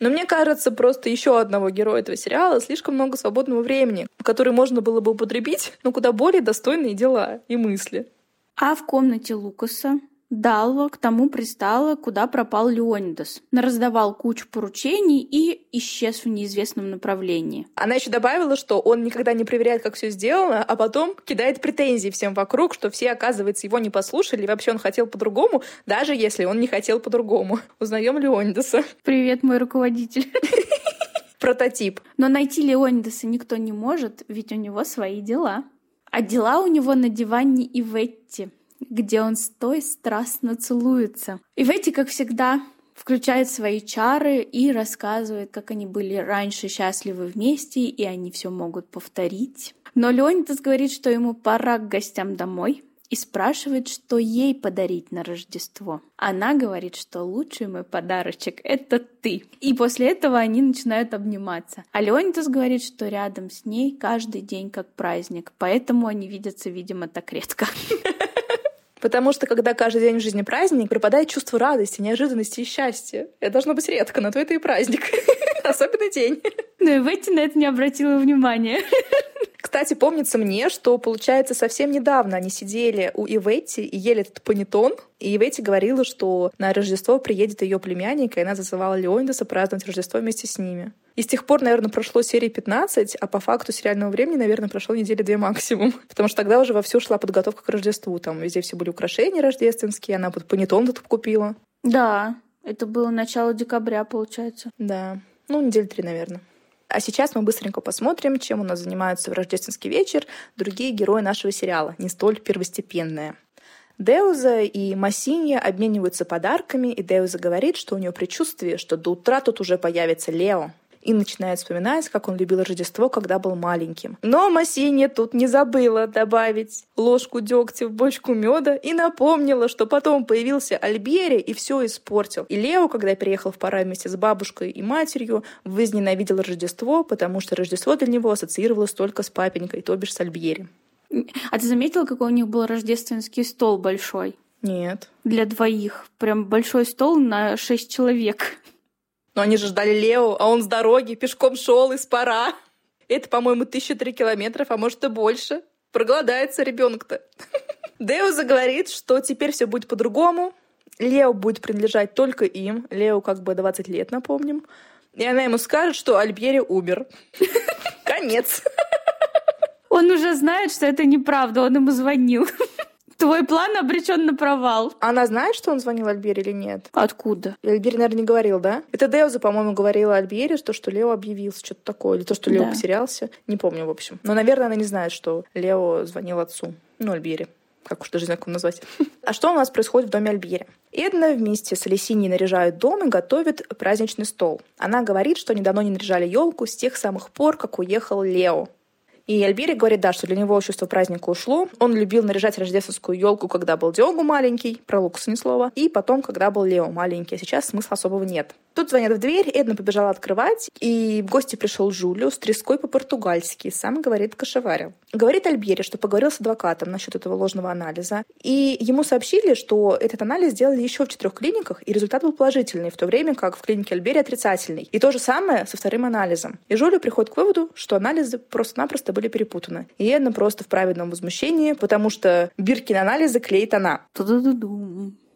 [0.00, 4.80] Но мне кажется, просто еще одного героя этого сериала слишком много свободного времени, который можно
[4.80, 8.10] было бы употребить, но куда более достойные дела и мысли.
[8.56, 10.00] А в комнате Лукаса
[10.30, 13.42] Далва к тому пристала, куда пропал Леонидас.
[13.50, 17.66] Нараздавал кучу поручений и исчез в неизвестном направлении.
[17.74, 22.10] Она еще добавила, что он никогда не проверяет, как все сделано, а потом кидает претензии
[22.10, 26.44] всем вокруг, что все, оказывается, его не послушали, и вообще он хотел по-другому, даже если
[26.44, 27.58] он не хотел по-другому.
[27.80, 28.84] Узнаем Леонидаса.
[29.02, 30.32] Привет, мой руководитель.
[31.40, 32.00] Прототип.
[32.18, 35.64] Но найти Леонидаса никто не может, ведь у него свои дела.
[36.12, 38.50] А дела у него на диване и Ветти
[38.88, 41.40] где он с той страстно целуется.
[41.56, 42.62] И Ветти, как всегда,
[42.94, 48.88] включает свои чары и рассказывает, как они были раньше счастливы вместе, и они все могут
[48.88, 49.74] повторить.
[49.94, 55.24] Но Леонидас говорит, что ему пора к гостям домой, и спрашивает, что ей подарить на
[55.24, 56.00] Рождество.
[56.16, 59.42] Она говорит, что лучший мой подарочек— это ты.
[59.60, 61.84] И после этого они начинают обниматься.
[61.90, 67.08] А Леонидас говорит, что рядом с ней каждый день как праздник, поэтому они видятся, видимо,
[67.08, 67.66] так редко.
[69.00, 73.28] Потому что когда каждый день в жизни праздник, пропадает чувство радости, неожиданности и счастья.
[73.40, 75.02] Это должно быть редко, но то это и праздник.
[75.64, 76.42] Особенный день.
[76.78, 78.80] Ну и Ветти на это не обратила внимания.
[79.60, 84.94] Кстати, помнится мне, что, получается, совсем недавно они сидели у Иветти и ели этот панетон,
[85.18, 90.20] и Иветти говорила, что на Рождество приедет ее племянник, и она зазывала Леонидаса праздновать Рождество
[90.20, 90.92] вместе с ними.
[91.16, 94.94] И с тех пор, наверное, прошло серии 15, а по факту сериального времени, наверное, прошло
[94.94, 95.92] недели две максимум.
[96.08, 98.18] Потому что тогда уже вовсю шла подготовка к Рождеству.
[98.18, 101.56] Там везде все были украшения рождественские, она под панетон тут купила.
[101.82, 104.70] Да, это было начало декабря, получается.
[104.78, 105.18] Да,
[105.48, 106.40] ну, недели три, наверное.
[106.90, 110.26] А сейчас мы быстренько посмотрим, чем у нас занимаются в рождественский вечер
[110.56, 113.36] другие герои нашего сериала, не столь первостепенные.
[113.96, 119.40] Деуза и Массинья обмениваются подарками, и Деуза говорит, что у нее предчувствие, что до утра
[119.40, 124.18] тут уже появится Лео и начинает вспоминать, как он любил Рождество, когда был маленьким.
[124.22, 130.24] Но Массинья тут не забыла добавить ложку дегтя в бочку меда и напомнила, что потом
[130.24, 132.44] появился Альбери и все испортил.
[132.48, 137.56] И Лео, когда переехал в Парай вместе с бабушкой и матерью, возненавидел Рождество, потому что
[137.56, 140.66] Рождество для него ассоциировалось только с папенькой, то бишь с Альбери.
[141.50, 144.36] А ты заметила, какой у них был рождественский стол большой?
[144.62, 145.08] Нет.
[145.24, 146.06] Для двоих.
[146.18, 148.58] Прям большой стол на шесть человек.
[149.40, 152.52] Но они же ждали Лео, а он с дороги пешком шел из пора.
[153.08, 155.62] Это, по-моему, тысяча три километров, а может и больше.
[155.92, 157.22] Проголодается ребенок-то.
[157.98, 160.52] Деуза говорит, что теперь все будет по-другому.
[160.98, 162.86] Лео будет принадлежать только им.
[162.90, 164.66] Лео как бы 20 лет, напомним.
[165.14, 167.06] И она ему скажет, что Альбери умер.
[168.04, 168.62] Конец.
[169.88, 172.46] Он уже знает, что это неправда, он ему звонил.
[173.20, 174.94] Твой план обречен на провал.
[174.98, 176.88] Она знает, что он звонил Альбере или нет?
[176.92, 177.54] Откуда?
[177.62, 178.82] Альбери, наверное, не говорил, да?
[178.92, 182.16] Это Деуза, по-моему, говорила Альбере, что, что Лео объявился, что-то такое.
[182.16, 182.70] Или то, что Лео да.
[182.70, 183.28] потерялся.
[183.46, 184.18] Не помню, в общем.
[184.22, 186.72] Но, наверное, она не знает, что Лео звонил отцу.
[186.98, 187.48] Ну, Альбере
[187.82, 188.82] как уж даже знаю, как его назвать.
[189.22, 190.66] А что у нас происходит в доме Альбери?
[190.92, 194.60] Эдна вместе с Алисиней наряжают дом и готовит праздничный стол.
[194.78, 198.68] Она говорит, что они давно не наряжали елку с тех самых пор, как уехал Лео.
[199.26, 201.68] И Альбери говорит, да, что для него чувство праздника ушло.
[201.78, 206.22] Он любил наряжать рождественскую елку, когда был Диогу маленький, про Лукаса ни слова, и потом,
[206.22, 207.36] когда был Лео маленький.
[207.36, 208.54] А сейчас смысла особого нет.
[208.80, 213.68] Тут звонят в дверь, Эдна побежала открывать, и в гости пришел Жулио с треской по-португальски,
[213.68, 214.94] сам говорит кошеварил.
[215.12, 220.22] Говорит Альбери, что поговорил с адвокатом насчет этого ложного анализа, и ему сообщили, что этот
[220.22, 223.60] анализ сделали еще в четырех клиниках, и результат был положительный, в то время как в
[223.60, 224.88] клинике Альбери отрицательный.
[224.90, 226.58] И то же самое со вторым анализом.
[226.68, 229.88] И Жулио приходит к выводу, что анализы просто-напросто были перепутаны.
[229.98, 234.06] И Эдна просто в праведном возмущении, потому что Биркин анализы клеит она.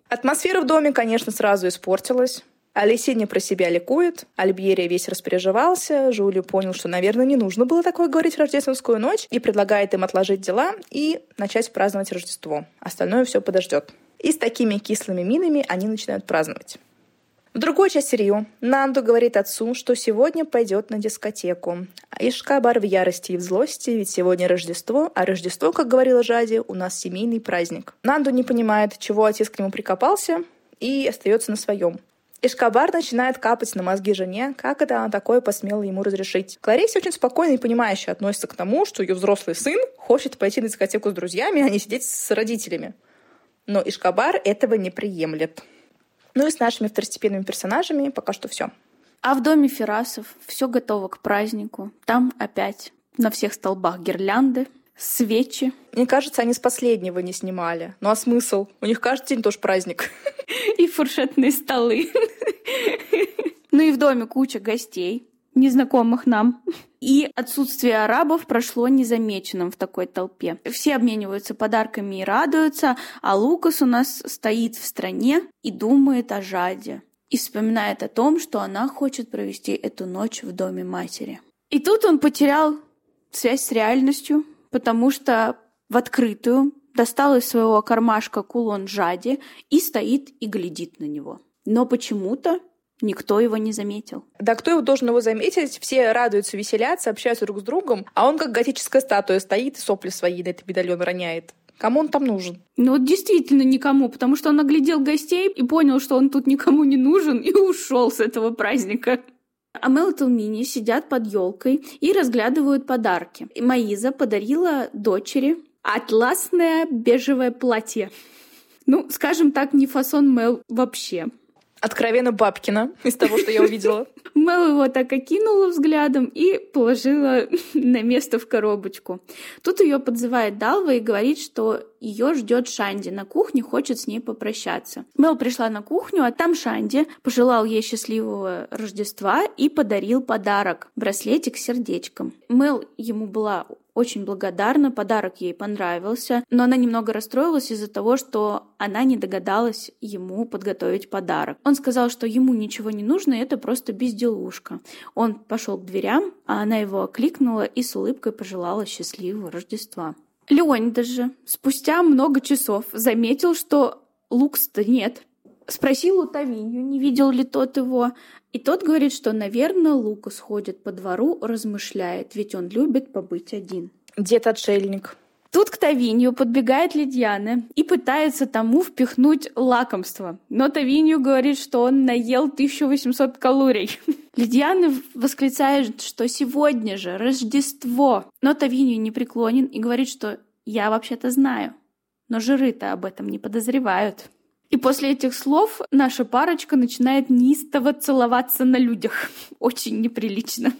[0.08, 2.42] Атмосфера в доме, конечно, сразу испортилась.
[2.74, 8.08] Алисиня про себя ликует, Альбьери весь распереживался, Жулю понял, что, наверное, не нужно было такое
[8.08, 12.64] говорить в рождественскую ночь, и предлагает им отложить дела и начать праздновать Рождество.
[12.80, 13.92] Остальное все подождет.
[14.18, 16.78] И с такими кислыми минами они начинают праздновать.
[17.52, 21.86] В другой части Рио Нанду говорит отцу, что сегодня пойдет на дискотеку.
[22.18, 26.74] Ишкабар в ярости и в злости, ведь сегодня Рождество, а Рождество, как говорила Жади, у
[26.74, 27.94] нас семейный праздник.
[28.02, 30.42] Нанду не понимает, чего отец к нему прикопался,
[30.80, 32.00] и остается на своем.
[32.44, 36.58] Эшкабар начинает капать на мозги жене, как это она такое посмела ему разрешить.
[36.60, 40.68] Кларисе очень спокойно и понимающе относится к тому, что ее взрослый сын хочет пойти на
[40.68, 42.92] дискотеку с друзьями, а не сидеть с родителями.
[43.66, 45.62] Но Ишкабар этого не приемлет.
[46.34, 48.70] Ну и с нашими второстепенными персонажами пока что все.
[49.22, 51.92] А в доме Ферасов все готово к празднику.
[52.04, 55.72] Там опять на всех столбах гирлянды, свечи.
[55.92, 57.94] Мне кажется, они с последнего не снимали.
[58.00, 58.68] Ну а смысл?
[58.80, 60.10] У них каждый день тоже праздник.
[60.78, 62.10] И фуршетные столы.
[63.74, 66.62] Ну и в доме куча гостей, незнакомых нам.
[67.00, 70.58] И отсутствие арабов прошло незамеченным в такой толпе.
[70.70, 76.40] Все обмениваются подарками и радуются, а Лукас у нас стоит в стране и думает о
[76.40, 77.02] Жаде.
[77.30, 81.40] И вспоминает о том, что она хочет провести эту ночь в доме матери.
[81.68, 82.76] И тут он потерял
[83.32, 85.56] связь с реальностью, потому что
[85.88, 89.38] в открытую достал из своего кармашка кулон Жади
[89.70, 91.40] и стоит и глядит на него.
[91.64, 92.58] Но почему-то
[93.00, 94.24] Никто его не заметил.
[94.38, 95.78] Да кто его должен его заметить?
[95.80, 100.10] Все радуются, веселятся, общаются друг с другом, а он как готическая статуя стоит и сопли
[100.10, 101.54] свои на этот медальон роняет.
[101.76, 102.62] Кому он там нужен?
[102.76, 106.84] Ну вот действительно никому, потому что он оглядел гостей и понял, что он тут никому
[106.84, 109.20] не нужен и ушел с этого праздника.
[109.80, 113.48] А и Талмини сидят под елкой и разглядывают подарки.
[113.54, 118.10] И Маиза подарила дочери атласное бежевое платье.
[118.86, 121.26] Ну, скажем так, не фасон Мел вообще
[121.84, 124.06] откровенно бабкина из того, что я увидела.
[124.34, 129.20] Мэл его так окинула взглядом и положила на место в коробочку.
[129.62, 134.20] Тут ее подзывает Далва и говорит, что ее ждет Шанди на кухне, хочет с ней
[134.20, 135.04] попрощаться.
[135.16, 141.58] Мэл пришла на кухню, а там Шанди пожелал ей счастливого Рождества и подарил подарок– браслетик
[141.58, 142.32] с сердечком.
[142.48, 148.68] Мэл ему была очень благодарна, подарок ей понравился, но она немного расстроилась из-за того, что
[148.78, 151.58] она не догадалась ему подготовить подарок.
[151.64, 154.80] Он сказал, что ему ничего не нужно, это просто безделушка.
[155.14, 160.14] Он пошел к дверям, а она его окликнула и с улыбкой пожелала счастливого Рождества.
[160.48, 165.22] Леонид же спустя много часов заметил, что Лукс-то нет.
[165.66, 168.12] Спросил у Тавинью, не видел ли тот его,
[168.52, 173.90] и тот говорит, что, наверное, Лукас ходит по двору, размышляет, ведь он любит побыть один.
[174.16, 175.16] Дед-отшельник.
[175.54, 180.38] Тут к Тавинью подбегает Лидьяна и пытается тому впихнуть лакомство.
[180.48, 183.98] Но Тавинью говорит, что он наел 1800 калорий.
[184.36, 188.24] Лидьяна восклицает, что сегодня же Рождество.
[188.42, 191.74] Но Тавинью не преклонен и говорит, что я вообще-то знаю.
[192.28, 194.30] Но жиры-то об этом не подозревают.
[194.70, 199.30] И после этих слов наша парочка начинает неистово целоваться на людях.
[199.58, 200.72] Очень неприлично.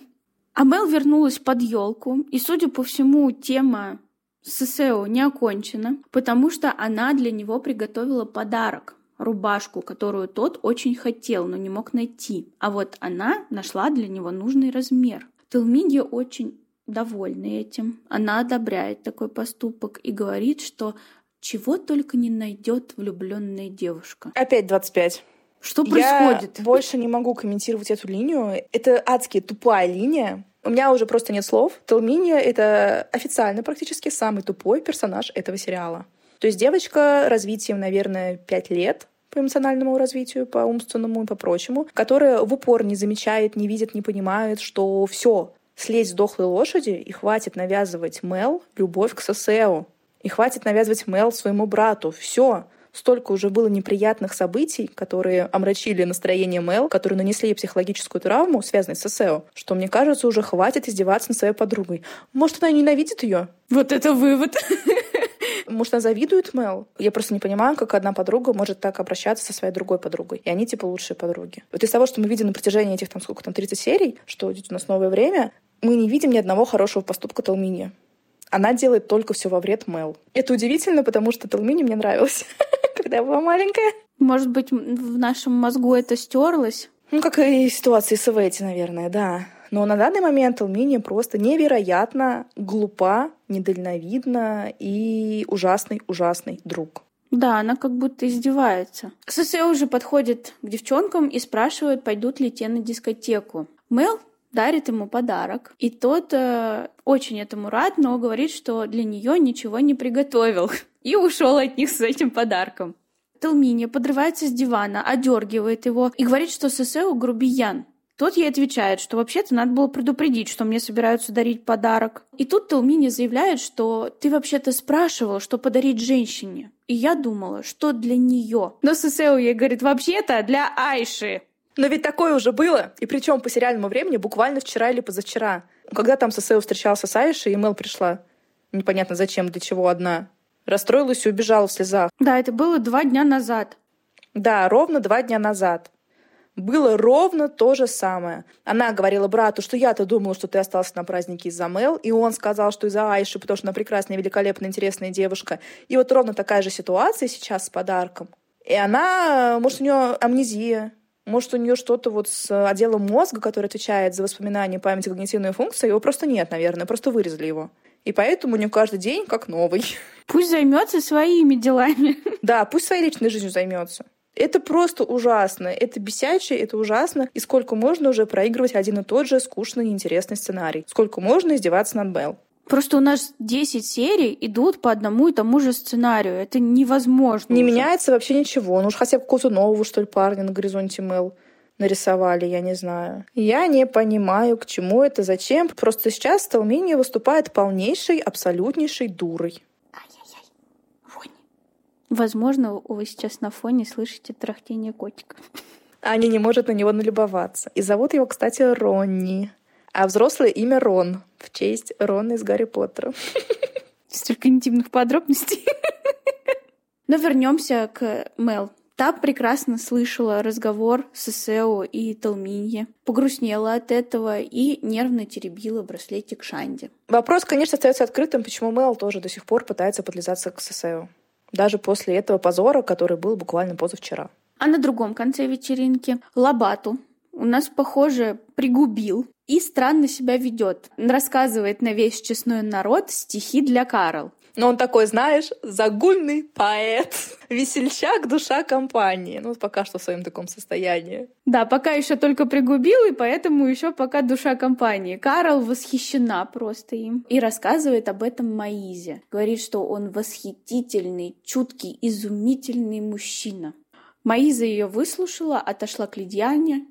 [0.53, 3.99] Амел вернулась под елку, и, судя по всему, тема
[4.43, 10.95] с Сео не окончена, потому что она для него приготовила подарок рубашку, которую тот очень
[10.95, 12.53] хотел, но не мог найти.
[12.59, 15.29] А вот она нашла для него нужный размер.
[15.49, 18.01] Телмиги очень довольна этим.
[18.09, 20.95] Она одобряет такой поступок и говорит, что
[21.45, 24.33] чего только не найдет влюбленная девушка.
[24.35, 25.23] Опять 25.
[25.61, 26.59] Что происходит?
[26.59, 28.65] Я больше не могу комментировать эту линию.
[28.73, 30.45] Это адски тупая линия.
[30.63, 31.81] У меня уже просто нет слов.
[31.87, 36.07] Телминия— это официально практически самый тупой персонаж этого сериала.
[36.39, 41.87] То есть девочка развитием, наверное, 5 лет, по эмоциональному развитию, по умственному и по прочему,
[41.93, 46.91] которая в упор не замечает, не видит, не понимает, что все, слезть с дохлой лошади
[46.91, 49.87] и хватит навязывать Мел любовь к Сосео.
[50.25, 52.11] И хватит навязывать Мел своему брату.
[52.11, 52.65] Все.
[52.93, 58.97] Столько уже было неприятных событий, которые омрачили настроение Мел, которые нанесли ей психологическую травму, связанную
[58.97, 62.03] с Сео, что, мне кажется, уже хватит издеваться над своей подругой.
[62.33, 63.49] Может, она ненавидит ее?
[63.69, 64.57] Вот это вывод.
[65.67, 66.87] Может, она завидует Мел?
[66.99, 70.41] Я просто не понимаю, как одна подруга может так обращаться со своей другой подругой.
[70.43, 71.65] И они, типа, лучшие подруги.
[71.71, 74.51] Вот из того, что мы видим на протяжении этих, там, сколько там, 30 серий, что
[74.53, 77.93] идет у нас новое время, мы не видим ни одного хорошего поступка Талмини
[78.55, 80.17] она делает только все во вред Мел.
[80.33, 82.45] Это удивительно, потому что Талмини мне нравилась,
[82.97, 83.93] когда я была маленькая.
[84.19, 86.89] Может быть, в нашем мозгу это стерлось?
[87.11, 89.47] Ну, как и ситуации с Эвети, наверное, да.
[89.71, 97.03] Но на данный момент Талмини просто невероятно глупа, недальновидна и ужасный-ужасный друг.
[97.33, 99.11] Да, она как будто издевается.
[99.27, 103.67] Сосе уже подходит к девчонкам и спрашивает, пойдут ли те на дискотеку.
[103.91, 104.21] Мел
[104.55, 105.75] дарит ему подарок.
[105.79, 110.71] И тот э, очень этому рад, но говорит, что для нее ничего не приготовил.
[111.03, 112.95] И ушел от них с этим подарком.
[113.41, 117.85] Телминия подрывается с дивана, одергивает его и говорит, что Сесео грубиян.
[118.17, 122.25] Тот ей отвечает, что вообще-то надо было предупредить, что мне собираются дарить подарок.
[122.39, 126.71] И тут Телмини заявляет, что ты вообще-то спрашивал, что подарить женщине.
[126.87, 128.75] И я думала, что для нее.
[128.83, 131.43] Но Сесео ей говорит, вообще-то для Айши.
[131.77, 135.65] Но ведь такое уже было, и причем по сериальному времени буквально вчера или позавчера.
[135.93, 138.23] Когда там Сосео встречался с Айшей, и Мел пришла.
[138.73, 140.29] Непонятно зачем, для чего одна.
[140.67, 142.11] Расстроилась и убежала в слезах.
[142.19, 143.77] Да, это было два дня назад.
[144.35, 145.91] Да, ровно два дня назад.
[146.57, 148.45] Было ровно то же самое.
[148.65, 152.33] Она говорила брату, что я-то думала, что ты остался на празднике из-за Мел, и он
[152.33, 155.59] сказал, что из-за Айши, потому что она прекрасная, великолепная, интересная девушка.
[155.89, 158.29] И вот ровно такая же ситуация сейчас с подарком.
[158.65, 160.93] И она, может, у нее амнезия,
[161.27, 165.53] может, у нее что-то вот с отделом мозга, который отвечает за воспоминания, память и когнитивные
[165.53, 167.71] функции, его просто нет, наверное, просто вырезали его.
[168.05, 169.83] И поэтому у нее каждый день как новый.
[170.27, 172.19] Пусть займется своими делами.
[172.43, 174.05] Да, пусть своей личной жизнью займется.
[174.35, 175.69] Это просто ужасно.
[175.69, 177.31] Это бесячее, это ужасно.
[177.33, 180.85] И сколько можно уже проигрывать один и тот же скучный, неинтересный сценарий?
[180.87, 182.37] Сколько можно издеваться над Белл?
[182.67, 186.35] Просто у нас 10 серий идут по одному и тому же сценарию.
[186.35, 187.53] Это невозможно.
[187.53, 187.73] Не уже.
[187.73, 188.81] меняется вообще ничего.
[188.81, 191.35] Ну уж хотя бы какого-то нового, что ли, парня на горизонте Мэл
[191.79, 193.27] нарисовали, я не знаю.
[193.35, 195.69] Я не понимаю, к чему это, зачем.
[195.69, 199.63] Просто сейчас Сталмини выступает полнейшей, абсолютнейшей дурой.
[202.11, 205.37] Возможно, вы сейчас на фоне слышите трахтение котика.
[206.01, 207.73] Аня не может на него налюбоваться.
[207.75, 209.51] И зовут его, кстати, Ронни.
[209.93, 211.23] А взрослое имя Рон
[211.55, 213.15] честь Рона из Гарри Поттера.
[214.09, 215.65] Столько интимных подробностей.
[217.07, 218.71] Но вернемся к Мел.
[218.97, 226.45] Та прекрасно слышала разговор с Сео и Талминье, погрустнела от этого и нервно теребила браслетик
[226.45, 226.91] Шанди.
[227.09, 231.09] Вопрос, конечно, остается открытым, почему Мел тоже до сих пор пытается подлизаться к Сесео.
[231.53, 234.31] Даже после этого позора, который был буквально позавчера.
[234.59, 236.99] А на другом конце вечеринки Лабату
[237.33, 240.91] у нас, похоже, пригубил и странно себя ведет.
[240.97, 244.33] Рассказывает на весь честной народ стихи для Карл.
[244.57, 247.13] Но он такой, знаешь, загульный поэт,
[247.49, 249.41] весельчак, душа компании.
[249.43, 251.29] Ну, пока что в своем таком состоянии.
[251.45, 255.17] Да, пока еще только пригубил, и поэтому еще пока душа компании.
[255.17, 259.23] Карл восхищена просто им и рассказывает об этом Маизе.
[259.31, 263.75] Говорит, что он восхитительный, чуткий, изумительный мужчина.
[264.23, 266.87] Маиза ее выслушала, отошла к Лидиане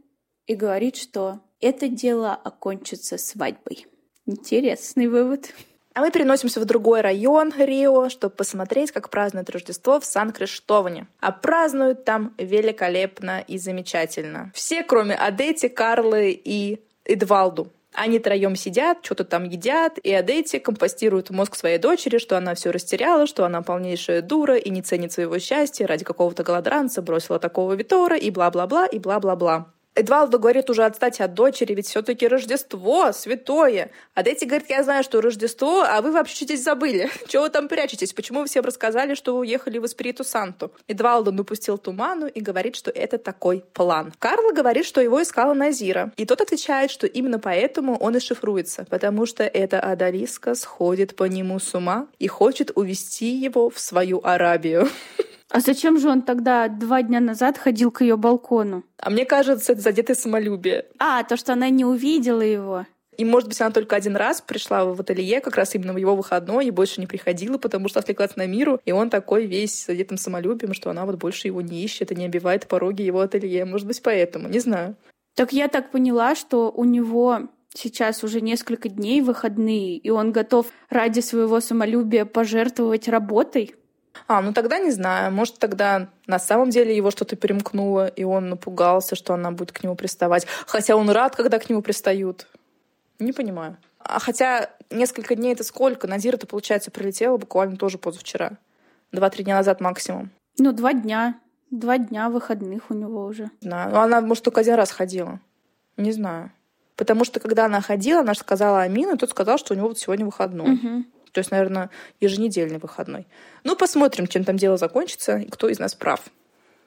[0.48, 3.88] и говорит, что это дело окончится свадьбой.
[4.26, 5.54] Интересный вывод.
[5.94, 11.08] А мы переносимся в другой район Рио, чтобы посмотреть, как празднуют Рождество в Сан-Криштоване.
[11.20, 14.52] А празднуют там великолепно и замечательно.
[14.56, 17.70] Все, кроме Адети, Карлы и Эдвалду.
[17.94, 22.72] Они троем сидят, что-то там едят, и Адетти компостирует мозг своей дочери, что она все
[22.72, 27.74] растеряла, что она полнейшая дура и не ценит своего счастья ради какого-то голодранца, бросила такого
[27.74, 29.73] Витора и бла-бла-бла и бла-бла-бла.
[29.96, 33.92] Эдвалдо говорит уже отстать от дочери, ведь все-таки Рождество, святое.
[34.16, 37.10] А Дети говорит, я знаю, что Рождество, а вы вообще здесь забыли.
[37.28, 38.14] Чего вы там прячетесь?
[38.14, 40.72] Почему вы всем рассказали, что вы уехали в Эспириту Санту?
[40.88, 44.14] Эдвалдо напустил туману и говорит, что это такой план.
[44.20, 46.12] Карло говорит, что его искала Назира.
[46.18, 51.26] И тот отвечает, что именно поэтому он и шифруется, потому что эта Адалиска сходит по
[51.26, 54.90] нему с ума и хочет увести его в свою Арабию.
[55.50, 58.84] А зачем же он тогда два дня назад ходил к ее балкону?
[58.98, 60.86] А мне кажется, это задетое самолюбие.
[61.00, 62.86] А, то, что она не увидела его.
[63.18, 66.16] И, может быть, она только один раз пришла в ателье, как раз именно в его
[66.16, 70.18] выходной, и больше не приходила, потому что отвлеклась на миру, и он такой весь задетым
[70.18, 73.66] самолюбием, что она вот больше его не ищет и не обивает пороги его ателье.
[73.66, 74.96] Может быть, поэтому, не знаю.
[75.36, 80.68] Так я так поняла, что у него сейчас уже несколько дней выходные, и он готов
[80.90, 83.76] ради своего самолюбия пожертвовать работой.
[84.28, 85.32] А, ну тогда не знаю.
[85.32, 89.84] Может, тогда на самом деле его что-то перемкнуло, и он напугался, что она будет к
[89.84, 90.46] нему приставать.
[90.68, 92.48] Хотя он рад, когда к нему пристают.
[93.20, 93.78] Не понимаю.
[94.00, 96.08] А хотя несколько дней это сколько?
[96.08, 98.58] Назир это, получается, прилетела буквально тоже позавчера.
[99.12, 100.32] Два-три дня назад максимум.
[100.58, 101.40] Ну, два дня.
[101.72, 103.50] Два дня выходных у него уже.
[103.62, 103.88] Да.
[103.90, 105.40] Ну, она, может, только один раз ходила.
[105.98, 106.52] Не знаю.
[106.96, 109.98] Потому что, когда она ходила, она сказала Амину, и тот сказал, что у него вот
[109.98, 110.74] сегодня выходной.
[110.74, 111.04] Угу.
[111.34, 111.90] То есть, наверное,
[112.22, 113.28] еженедельный выходной.
[113.66, 116.22] Ну, посмотрим, чем там дело закончится и кто из нас прав.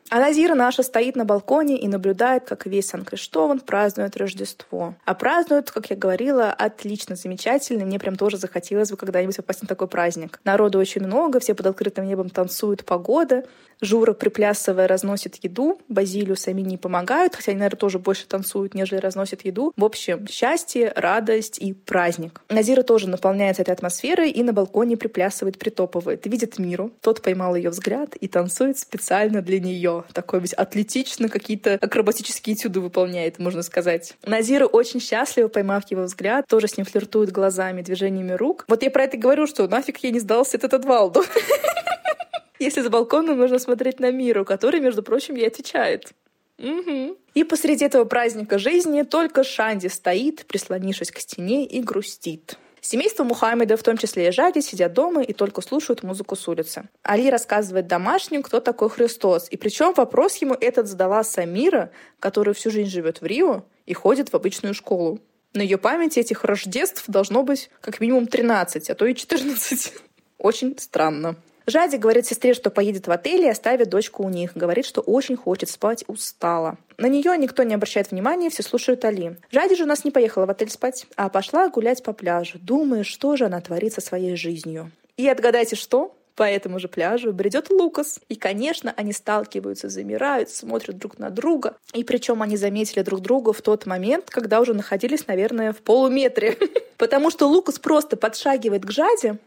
[0.08, 4.94] А Назира наша стоит на балконе и наблюдает, как весь Сан-Криштован празднует Рождество.
[5.04, 7.84] А празднуют, как я говорила, отлично, замечательно.
[7.84, 10.38] Мне прям тоже захотелось бы когда-нибудь попасть на такой праздник.
[10.44, 13.44] Народу очень много, все под открытым небом танцуют, погода.
[13.80, 15.78] Жура, приплясывая, разносит еду.
[15.88, 19.72] Базилию сами не помогают, хотя они, наверное, тоже больше танцуют, нежели разносят еду.
[19.76, 22.40] В общем, счастье, радость и праздник.
[22.48, 26.26] Назира тоже наполняется этой атмосферой и на балконе приплясывает, притопывает.
[26.26, 26.90] Видит миру.
[27.00, 32.80] Тот поймал ее взгляд и танцует специально для нее такой весь атлетично, какие-то акробатические этюды
[32.80, 34.14] выполняет, можно сказать.
[34.24, 38.64] Назира очень счастлива, поймав его взгляд, тоже с ним флиртует глазами, движениями рук.
[38.68, 41.22] Вот я про это говорю, что нафиг я не сдался этот Эдвалду.
[42.58, 46.12] Если с балкона можно смотреть на Миру, который, между прочим, ей отвечает.
[46.58, 47.16] Угу.
[47.34, 52.56] И посреди этого праздника жизни только Шанди стоит, прислонившись к стене и грустит.
[52.80, 56.88] Семейство Мухаммеда, в том числе и Жади, сидят дома и только слушают музыку с улицы.
[57.02, 59.48] Али рассказывает домашним, кто такой Христос.
[59.50, 61.90] И причем вопрос ему этот задала Самира,
[62.20, 65.18] которая всю жизнь живет в Рио и ходит в обычную школу.
[65.52, 69.92] На ее памяти этих рождеств должно быть как минимум 13, а то и 14.
[70.38, 71.34] Очень странно.
[71.66, 74.52] Жади говорит сестре, что поедет в отель и оставит дочку у них.
[74.54, 76.78] Говорит, что очень хочет спать, устала.
[76.96, 79.36] На нее никто не обращает внимания, все слушают Али.
[79.50, 83.02] Жади же у нас не поехала в отель спать, а пошла гулять по пляжу, думая,
[83.02, 84.92] что же она творит со своей жизнью.
[85.16, 86.14] И отгадайте, что?
[86.36, 88.20] По этому же пляжу бредет Лукас.
[88.28, 91.76] И, конечно, они сталкиваются, замирают, смотрят друг на друга.
[91.94, 96.56] И причем они заметили друг друга в тот момент, когда уже находились, наверное, в полуметре.
[96.98, 99.38] Потому что Лукас просто подшагивает к Жаде,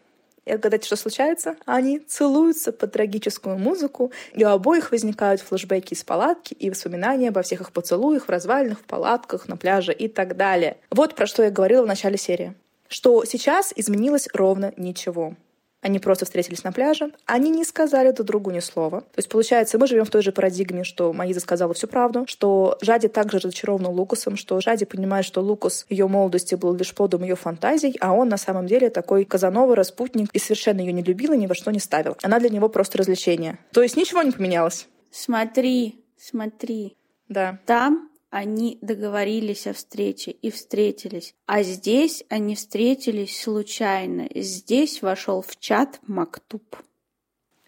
[0.49, 1.55] и отгадайте, что случается?
[1.65, 7.43] Они целуются под трагическую музыку, и у обоих возникают флешбеки из палатки и воспоминания обо
[7.43, 10.77] всех их поцелуях в развалинах, в палатках, на пляже и так далее.
[10.89, 12.55] Вот про что я говорила в начале серии.
[12.87, 15.35] Что сейчас изменилось ровно ничего.
[15.81, 17.11] Они просто встретились на пляже.
[17.25, 19.01] Они не сказали друг другу ни слова.
[19.01, 22.77] То есть, получается, мы живем в той же парадигме, что Маиза сказала всю правду, что
[22.81, 27.35] Жади также разочарована Лукасом, что Жади понимает, что Лукас ее молодости был лишь плодом ее
[27.35, 31.37] фантазий, а он на самом деле такой Казанова, распутник, и совершенно ее не любил и
[31.37, 32.17] ни во что не ставил.
[32.23, 33.57] Она для него просто развлечение.
[33.71, 34.87] То есть ничего не поменялось.
[35.11, 36.95] Смотри, смотри.
[37.29, 37.59] Да.
[37.65, 41.33] Там они договорились о встрече и встретились.
[41.45, 44.27] А здесь они встретились случайно.
[44.35, 46.75] Здесь вошел в чат Мактуб.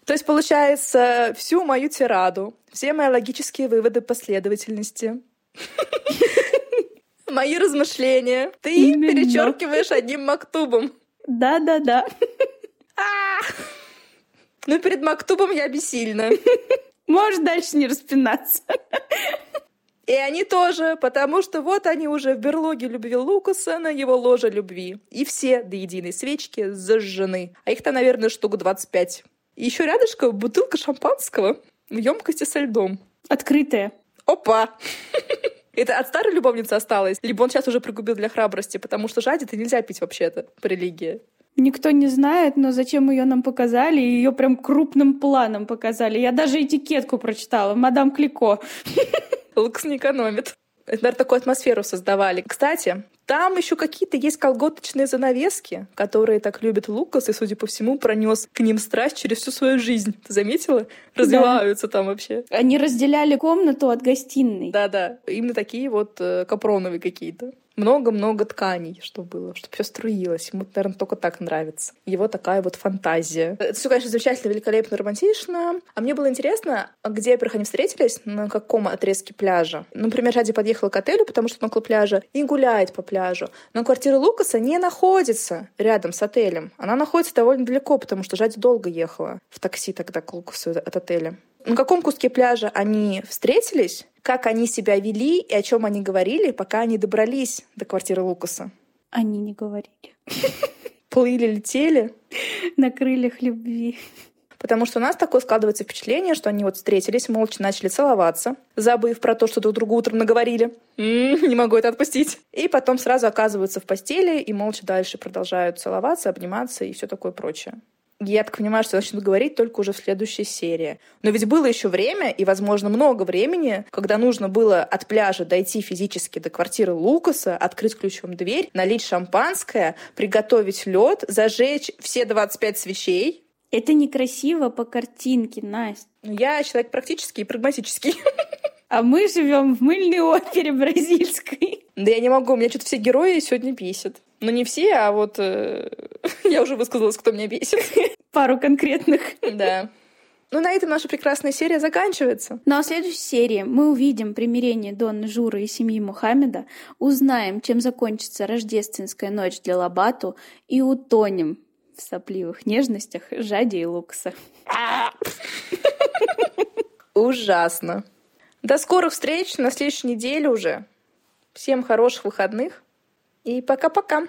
[0.04, 5.22] То есть, получается, всю мою тираду, все мои логические выводы последовательности,
[7.30, 10.92] мои размышления ты перечеркиваешь одним мактубом.
[11.26, 12.06] Да-да-да.
[14.66, 16.30] Ну, перед мактубом я бессильна.
[17.06, 18.62] Можешь дальше не распинаться.
[20.12, 24.50] И они тоже, потому что вот они уже в берлоге любви Лукаса на его ложе
[24.50, 24.98] любви.
[25.08, 27.54] И все до единой свечки зажжены.
[27.64, 29.24] А их там, наверное, штук 25.
[29.56, 32.98] И еще рядышком бутылка шампанского в емкости со льдом.
[33.30, 33.92] Открытая.
[34.26, 34.68] Опа!
[35.72, 37.16] Это от старой любовницы осталось?
[37.22, 40.66] Либо он сейчас уже пригубил для храбрости, потому что жадит и нельзя пить вообще-то по
[40.66, 41.22] религии.
[41.56, 46.18] Никто не знает, но зачем ее нам показали, ее прям крупным планом показали.
[46.18, 47.74] Я даже этикетку прочитала.
[47.74, 48.58] Мадам Клико.
[49.56, 50.54] Лукс не экономит.
[50.86, 52.44] Наверное, такую атмосферу создавали.
[52.46, 57.98] Кстати, там еще какие-то есть колготочные занавески, которые так любит Лукас, и, судя по всему,
[57.98, 60.14] пронес к ним страсть через всю свою жизнь.
[60.26, 60.86] Ты заметила?
[61.14, 61.92] Развиваются да.
[61.92, 62.44] там вообще.
[62.50, 64.70] Они разделяли комнату от гостиной.
[64.70, 65.18] Да-да.
[65.26, 70.50] Именно такие вот э, капроновые какие-то много-много тканей, что было, чтобы все струилось.
[70.52, 71.92] Ему, наверное, только так нравится.
[72.06, 73.56] Его такая вот фантазия.
[73.58, 75.80] Это все, конечно, замечательно, великолепно, романтично.
[75.94, 79.84] А мне было интересно, где, во-первых, они встретились, на каком отрезке пляжа.
[79.94, 83.48] Например, Жади подъехала к отелю, потому что он около пляжа, и гуляет по пляжу.
[83.74, 86.72] Но квартира Лукаса не находится рядом с отелем.
[86.78, 90.96] Она находится довольно далеко, потому что Жади долго ехала в такси тогда к Лукасу от
[90.96, 91.36] отеля.
[91.66, 96.52] На каком куске пляжа они встретились, как они себя вели и о чем они говорили,
[96.52, 98.70] пока они добрались до квартиры Лукаса.
[99.10, 99.92] Они не говорили.
[101.10, 102.14] Плыли, летели.
[102.78, 103.98] На крыльях любви.
[104.62, 109.18] Потому что у нас такое складывается впечатление, что они вот встретились, молча начали целоваться, забыв
[109.18, 110.72] про то, что друг другу утром наговорили.
[110.96, 112.38] М-м, не могу это отпустить.
[112.52, 117.32] И потом сразу оказываются в постели и молча дальше продолжают целоваться, обниматься и все такое
[117.32, 117.74] прочее.
[118.24, 121.00] Я так понимаю, что начнут говорить только уже в следующей серии.
[121.22, 125.80] Но ведь было еще время, и, возможно, много времени, когда нужно было от пляжа дойти
[125.80, 133.42] физически до квартиры Лукаса, открыть ключом дверь, налить шампанское, приготовить лед, зажечь все 25 свечей.
[133.72, 136.06] Это некрасиво по картинке, Настя.
[136.22, 138.14] Ну, я человек практический и прагматический.
[138.88, 141.86] А мы живем в мыльной опере бразильской.
[141.96, 144.18] Да я не могу, меня что-то все герои сегодня бесят.
[144.40, 145.88] Ну, не все, а вот э,
[146.44, 147.80] я уже высказалась, кто меня бесит.
[148.32, 149.22] Пару конкретных.
[149.40, 149.88] Да.
[150.50, 152.60] Ну, на этом наша прекрасная серия заканчивается.
[152.66, 156.66] Ну, а в следующей серии мы увидим примирение Донны Журы и семьи Мухаммеда,
[156.98, 160.36] узнаем, чем закончится рождественская ночь для Лабату
[160.68, 161.58] и утонем
[161.96, 164.32] в сопливых нежностях Жади и Лукаса.
[167.14, 168.04] Ужасно.
[168.62, 170.84] До скорых встреч на следующей неделе уже.
[171.52, 172.82] Всем хороших выходных.
[173.44, 174.28] И пока-пока.